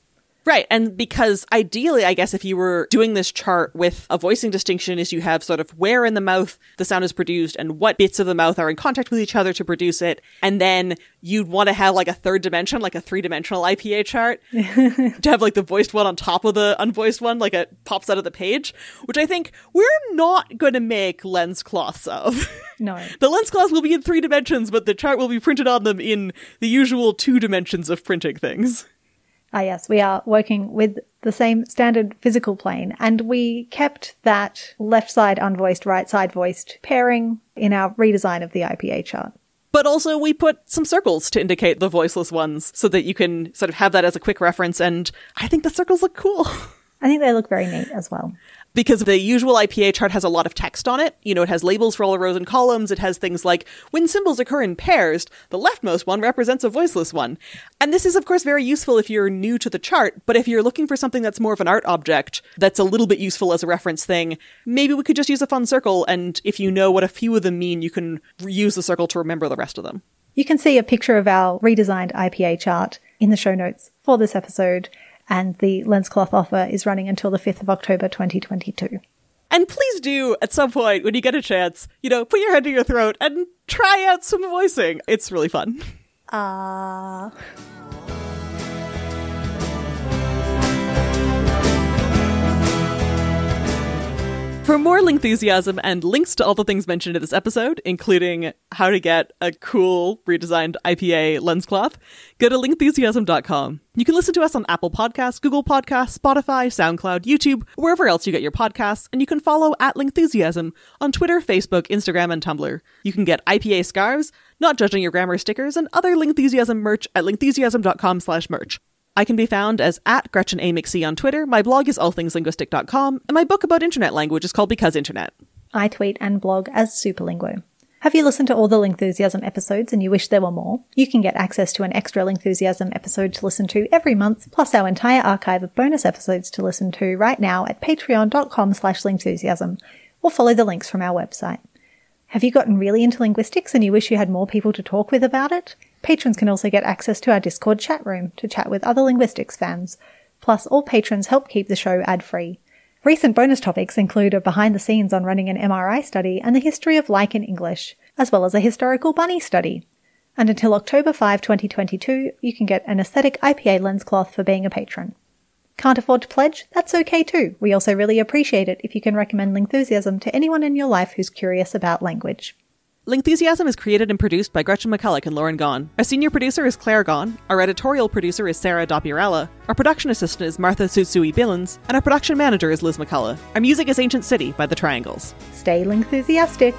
Right. 0.49 0.67
And 0.71 0.97
because 0.97 1.45
ideally, 1.53 2.07
I 2.07 2.15
guess 2.15 2.33
if 2.33 2.43
you 2.43 2.57
were 2.57 2.89
doing 2.91 3.13
this 3.13 3.31
chart 3.31 3.77
with 3.77 4.07
a 4.09 4.17
voicing 4.17 4.51
distinction 4.51 4.99
is 4.99 5.13
you 5.13 5.21
have 5.21 5.45
sort 5.45 5.61
of 5.61 5.69
where 5.73 6.07
in 6.07 6.15
the 6.15 6.23
mouth 6.23 6.59
the 6.79 6.87
sound 6.87 7.05
is 7.05 7.13
produced 7.13 7.55
and 7.57 7.79
what 7.79 7.99
bits 7.99 8.19
of 8.19 8.27
the 8.27 8.35
mouth 8.35 8.59
are 8.59 8.71
in 8.71 8.77
contact 8.77 9.11
with 9.11 9.21
each 9.21 9.37
other 9.37 9.53
to 9.53 9.63
produce 9.63 10.01
it. 10.01 10.23
And 10.43 10.59
then 10.59 10.95
you'd 11.21 11.49
want 11.49 11.67
to 11.67 11.75
have 11.75 11.95
like 11.95 12.09
a 12.09 12.15
third 12.15 12.41
dimension, 12.41 12.81
like 12.81 12.95
a 12.95 13.01
three 13.03 13.21
dimensional 13.21 13.63
IPA 13.63 14.07
chart 14.07 14.41
to 14.53 15.29
have 15.29 15.43
like 15.43 15.53
the 15.53 15.61
voiced 15.61 15.93
one 15.93 16.07
on 16.07 16.17
top 16.17 16.47
of 16.47 16.55
the 16.55 16.75
unvoiced 16.79 17.21
one, 17.21 17.39
like 17.39 17.53
it 17.53 17.85
pops 17.85 18.09
out 18.09 18.17
of 18.17 18.25
the 18.25 18.31
page, 18.31 18.73
which 19.05 19.19
I 19.19 19.27
think 19.27 19.53
we're 19.75 19.85
not 20.13 20.57
going 20.57 20.73
to 20.73 20.81
make 20.81 21.27
lens 21.27 21.63
cloths 21.63 22.07
of. 22.07 22.51
No. 22.81 23.05
the 23.19 23.29
lens 23.29 23.51
cloth 23.51 23.73
will 23.73 23.83
be 23.83 23.93
in 23.93 24.03
three 24.03 24.21
dimensions, 24.21 24.71
but 24.71 24.87
the 24.87 24.95
chart 24.95 25.19
will 25.19 25.27
be 25.27 25.41
printed 25.41 25.67
on 25.67 25.83
them 25.83 25.99
in 25.99 26.33
the 26.61 26.69
usual 26.69 27.13
two 27.13 27.41
dimensions 27.41 27.91
of 27.91 28.05
printing 28.05 28.37
things. 28.37 28.87
Ah, 29.53 29.61
yes, 29.61 29.89
we 29.89 30.01
are 30.01 30.23
working 30.27 30.73
with 30.73 30.99
the 31.23 31.33
same 31.33 31.65
standard 31.67 32.15
physical 32.21 32.55
plane, 32.55 32.95
and 33.01 33.23
we 33.23 33.65
kept 33.67 34.15
that 34.23 34.75
left 34.79 35.11
side 35.11 35.39
unvoiced, 35.39 35.87
right 35.87 36.09
side 36.09 36.33
voiced 36.33 36.79
pairing 36.83 37.41
in 37.57 37.73
our 37.73 37.91
redesign 37.95 38.43
of 38.43 38.53
the 38.53 38.61
IPA 38.61 39.05
chart. 39.07 39.33
But 39.73 39.87
also, 39.87 40.19
we 40.19 40.33
put 40.33 40.59
some 40.71 40.85
circles 40.85 41.31
to 41.31 41.41
indicate 41.41 41.81
the 41.81 41.89
voiceless 41.89 42.33
ones 42.33 42.73
so 42.75 42.89
that 42.89 43.05
you 43.05 43.15
can 43.15 43.53
sort 43.55 43.69
of 43.69 43.77
have 43.77 43.93
that 43.93 44.05
as 44.05 44.17
a 44.17 44.21
quick 44.21 44.41
reference, 44.41 44.81
and 44.81 45.11
I 45.37 45.49
think 45.49 45.63
the 45.63 45.71
circles 45.71 46.03
look 46.03 46.15
cool. 46.15 46.47
I 47.01 47.07
think 47.07 47.21
they 47.21 47.33
look 47.33 47.49
very 47.49 47.67
neat 47.67 47.89
as 47.91 48.11
well 48.11 48.33
because 48.79 49.01
the 49.01 49.19
usual 49.19 49.55
IPA 49.55 49.93
chart 49.93 50.13
has 50.13 50.23
a 50.23 50.29
lot 50.29 50.47
of 50.47 50.55
text 50.55 50.87
on 50.87 51.01
it. 51.01 51.17
You 51.25 51.35
know, 51.35 51.43
it 51.43 51.49
has 51.49 51.65
labels 51.65 51.97
for 51.97 52.05
all 52.05 52.13
the 52.13 52.19
rows 52.21 52.37
and 52.37 52.47
columns. 52.47 52.93
It 52.93 53.01
has 53.01 53.19
things 53.19 53.45
like 53.45 53.67
when 53.91 54.07
symbols 54.07 54.39
occur 54.39 54.63
in 54.63 54.77
pairs, 54.77 55.27
the 55.51 55.59
leftmost 55.59 56.07
one 56.07 56.21
represents 56.21 56.63
a 56.63 56.71
voiceless 56.71 57.13
one. 57.13 57.39
And 57.81 57.93
this 57.93 58.07
is, 58.07 58.15
of 58.15 58.25
course, 58.25 58.45
very 58.45 58.63
useful 58.63 58.97
if 58.97 59.11
you're 59.11 59.31
new 59.31 59.59
to 59.59 59.69
the 59.69 59.81
chart, 59.81 60.25
but 60.27 60.37
if 60.37 60.47
you're 60.47 60.63
looking 60.63 60.87
for 60.87 60.95
something 60.95 61.23
that's 61.23 61.41
more 61.41 61.53
of 61.53 61.61
an 61.61 61.67
art 61.67 61.85
object 61.87 62.41
that's 62.57 62.79
a 62.79 62.85
little 62.85 63.09
bit 63.09 63.19
useful 63.19 63.53
as 63.53 63.65
a 63.65 63.67
reference 63.67 64.07
thing, 64.07 64.39
maybe 64.65 64.95
we 64.95 65.03
could 65.03 65.17
just 65.17 65.29
use 65.29 65.43
a 65.43 65.49
fun 65.49 65.67
circle. 65.67 66.05
And 66.05 66.41
if 66.45 66.61
you 66.61 66.71
know 66.71 66.93
what 66.93 67.03
a 67.03 67.09
few 67.09 67.35
of 67.35 67.43
them 67.43 67.59
mean, 67.59 67.83
you 67.83 67.91
can 67.91 68.21
use 68.47 68.77
the 68.77 68.83
circle 68.85 69.09
to 69.09 69.19
remember 69.19 69.49
the 69.49 69.57
rest 69.57 69.79
of 69.79 69.83
them. 69.83 70.03
You 70.37 70.45
can 70.45 70.57
see 70.57 70.79
a 70.79 70.85
picture 70.85 71.19
of 71.19 71.27
our 71.27 71.59
redesigned 71.59 72.13
IPA 72.13 72.61
chart 72.61 73.01
in 73.19 73.31
the 73.31 73.37
show 73.37 73.57
notes 73.57 73.91
for 74.05 74.17
this 74.17 74.37
episode 74.37 74.89
and 75.29 75.57
the 75.59 75.85
lens 75.85 76.09
cloth 76.09 76.33
offer 76.33 76.69
is 76.71 76.87
running 76.87 77.09
until 77.09 77.31
the 77.31 77.39
5th 77.39 77.61
of 77.63 77.71
October 77.71 78.09
2022. 78.09 79.01
And 79.51 79.67
please 79.67 80.01
do, 80.01 80.37
at 80.43 80.53
some 80.53 80.71
point, 80.71 81.05
when 81.05 81.15
you 81.15 81.21
get 81.21 81.35
a 81.35 81.43
chance, 81.43 81.89
you 82.03 82.11
know, 82.11 82.25
put 82.25 82.41
your 82.41 82.53
head 82.53 82.65
to 82.65 82.71
your 82.71 82.85
throat 82.85 83.17
and 83.21 83.47
try 83.67 84.07
out 84.09 84.25
some 84.25 84.43
voicing. 84.43 85.01
It's 85.09 85.33
really 85.33 85.49
fun. 85.49 85.83
Ah. 86.31 87.33
Uh... 87.33 87.78
For 94.69 94.77
more 94.77 95.01
Lingthusiasm 95.01 95.81
and 95.83 96.05
links 96.05 96.35
to 96.35 96.45
all 96.45 96.55
the 96.55 96.63
things 96.63 96.87
mentioned 96.87 97.17
in 97.17 97.23
this 97.23 97.33
episode, 97.33 97.81
including 97.87 98.53
how 98.73 98.91
to 98.91 99.01
get 99.01 99.31
a 99.41 99.51
cool 99.51 100.21
redesigned 100.29 100.77
IPA 100.85 101.41
lens 101.41 101.65
cloth, 101.65 101.97
go 102.37 102.51
to 102.51 102.55
lingthusiasm.com. 102.59 103.81
You 103.95 104.05
can 104.05 104.15
listen 104.15 104.35
to 104.35 104.43
us 104.43 104.55
on 104.55 104.67
Apple 104.69 104.91
Podcasts, 104.91 105.41
Google 105.41 105.65
Podcasts, 105.65 106.19
Spotify, 106.19 106.67
SoundCloud, 106.69 107.21
YouTube, 107.23 107.63
wherever 107.77 108.09
else 108.09 108.27
you 108.27 108.31
get 108.31 108.43
your 108.43 108.53
podcasts, 108.53 109.09
and 109.11 109.23
you 109.23 109.27
can 109.27 109.41
follow 109.41 109.73
at 109.81 109.95
Lingthusiasm 109.97 110.73
on 111.01 111.13
Twitter, 111.13 111.41
Facebook, 111.41 111.87
Instagram, 111.87 112.31
and 112.31 112.45
Tumblr. 112.45 112.81
You 113.05 113.13
can 113.15 113.25
get 113.25 113.43
IPA 113.47 113.87
scarves, 113.87 114.33
not 114.61 114.77
judging 114.77 115.01
your 115.01 115.13
grammar 115.13 115.39
stickers, 115.39 115.79
and 115.79 115.89
other 115.95 116.15
Lingthusiasm 116.15 116.77
merch 116.77 117.09
at 117.15 117.25
lingthusiasm.com 117.25 118.21
slash 118.21 118.51
merch. 118.51 118.79
I 119.19 119.25
can 119.25 119.35
be 119.35 119.47
found 119.47 119.81
as 119.81 119.99
at 120.07 120.31
Gretchen 120.31 120.61
A. 120.61 120.73
McC 120.73 121.05
on 121.05 121.17
Twitter. 121.17 121.45
My 121.45 121.61
blog 121.61 121.89
is 121.89 121.99
allthingslinguistic.com, 121.99 123.23
and 123.27 123.35
my 123.35 123.43
book 123.43 123.65
about 123.65 123.83
internet 123.83 124.15
language 124.15 124.45
is 124.45 124.53
called 124.53 124.69
Because 124.69 124.95
Internet. 124.95 125.35
I 125.75 125.89
tweet 125.89 126.17
and 126.21 126.41
blog 126.41 126.69
as 126.73 126.91
Superlinguo. 126.91 127.65
Have 128.03 128.15
you 128.15 128.25
listened 128.25 128.47
to 128.47 128.55
all 128.55 128.69
the 128.69 128.79
Lingthusiasm 128.79 129.45
episodes 129.45 129.93
and 129.93 130.01
you 130.05 130.13
wish 130.13 130.29
there 130.29 130.41
were 130.41 130.53
more? 130.53 130.85
You 130.95 131.09
can 131.09 131.21
get 131.21 131.35
access 131.35 131.73
to 131.73 131.83
an 131.83 131.93
extra 131.97 132.23
Lingthusiasm 132.23 132.95
episode 132.95 133.35
to 133.35 133.45
listen 133.45 133.67
to 133.67 133.89
every 133.91 134.15
month, 134.15 134.53
plus 134.53 134.73
our 134.73 134.87
entire 134.87 135.23
archive 135.23 135.65
of 135.65 135.75
bonus 135.75 136.05
episodes 136.05 136.49
to 136.53 136.63
listen 136.63 136.93
to 136.93 137.17
right 137.17 137.41
now 137.41 137.67
at 137.67 137.81
patreon.com 137.81 138.73
slash 138.73 139.03
lingthusiasm, 139.03 139.81
or 140.23 140.31
follow 140.31 140.55
the 140.55 140.65
links 140.65 140.89
from 140.89 141.03
our 141.03 141.21
website. 141.21 141.59
Have 142.27 142.45
you 142.45 142.53
gotten 142.53 142.79
really 142.79 143.03
into 143.03 143.19
linguistics 143.19 143.75
and 143.75 143.83
you 143.83 143.91
wish 143.91 144.13
you 144.13 144.17
had 144.17 144.31
more 144.31 144.47
people 144.47 144.73
to 144.75 144.83
talk 144.83 145.11
with 145.11 145.25
about 145.25 145.51
it? 145.51 145.75
Patrons 146.03 146.37
can 146.37 146.49
also 146.49 146.71
get 146.71 146.85
access 146.85 147.21
to 147.21 147.33
our 147.33 147.41
Discord 147.41 147.79
chat 147.79 148.05
room 148.07 148.33
to 148.37 148.49
chat 148.49 148.71
with 148.71 148.85
other 148.85 149.03
linguistics 149.03 149.57
fans. 149.57 149.99
Plus, 150.41 150.67
all 150.67 150.83
patrons 150.83 151.27
help 151.27 151.49
keep 151.49 151.69
the 151.69 151.77
show 151.77 152.03
ad 152.07 152.23
free. 152.23 152.61
Recent 153.05 153.35
bonus 153.37 153.61
topics 153.61 153.97
include 153.97 154.35
a 154.35 154.41
behind 154.41 154.75
the 154.75 154.81
scenes 154.81 155.13
on 155.13 155.25
running 155.25 155.49
an 155.49 155.57
MRI 155.57 156.05
study 156.05 156.41
and 156.41 156.55
the 156.55 156.61
history 156.61 156.97
of 156.97 157.09
like 157.09 157.35
in 157.35 157.45
English, 157.45 157.97
as 158.17 158.33
well 158.33 158.45
as 158.45 158.55
a 158.55 158.61
historical 158.61 159.13
bunny 159.13 159.41
study. 159.41 159.87
And 160.37 160.51
until 160.51 160.75
October 160.75 161.13
5, 161.13 161.41
2022, 161.41 162.33
you 162.41 162.55
can 162.55 162.67
get 162.67 162.85
an 162.87 163.01
aesthetic 163.01 163.41
IPA 163.41 163.81
lens 163.81 164.05
cloth 164.05 164.35
for 164.35 164.45
being 164.45 164.67
a 164.67 164.71
patron. 164.71 165.15
Can't 165.77 165.99
afford 165.99 166.23
to 166.23 166.29
pledge? 166.29 166.67
That's 166.73 166.95
okay 166.95 167.23
too. 167.23 167.55
We 167.61 167.73
also 167.73 167.95
really 167.95 168.19
appreciate 168.19 168.69
it 168.69 168.81
if 168.83 168.95
you 168.95 169.01
can 169.01 169.15
recommend 169.15 169.57
Lingthusiasm 169.57 170.21
to 170.21 170.35
anyone 170.35 170.63
in 170.65 170.75
your 170.75 170.89
life 170.89 171.13
who's 171.13 171.31
curious 171.31 171.75
about 171.75 172.03
language. 172.03 172.57
Lingthusiasm 173.09 173.67
is 173.67 173.75
created 173.75 174.11
and 174.11 174.19
produced 174.19 174.53
by 174.53 174.63
Gretchen 174.63 174.91
McCulloch 174.91 175.25
and 175.25 175.35
Lauren 175.35 175.57
Gawne. 175.57 175.89
Our 175.97 176.05
senior 176.05 176.29
producer 176.29 176.67
is 176.67 176.77
Claire 176.77 177.05
Gawne. 177.05 177.39
Our 177.49 177.63
editorial 177.63 178.07
producer 178.07 178.47
is 178.47 178.59
Sarah 178.59 178.87
Dopierala. 178.87 179.49
Our 179.67 179.75
production 179.75 180.11
assistant 180.11 180.47
is 180.47 180.59
Martha 180.59 180.83
Tsutsui 180.83 181.35
Billins. 181.35 181.79
And 181.89 181.95
our 181.95 182.03
production 182.03 182.37
manager 182.37 182.71
is 182.71 182.83
Liz 182.83 182.99
McCullough. 182.99 183.39
Our 183.55 183.63
music 183.63 183.89
is 183.89 183.99
Ancient 183.99 184.27
City 184.27 184.53
by 184.53 184.67
The 184.67 184.75
Triangles. 184.75 185.35
Stay 185.53 185.85
Lingthusiastic. 185.85 186.79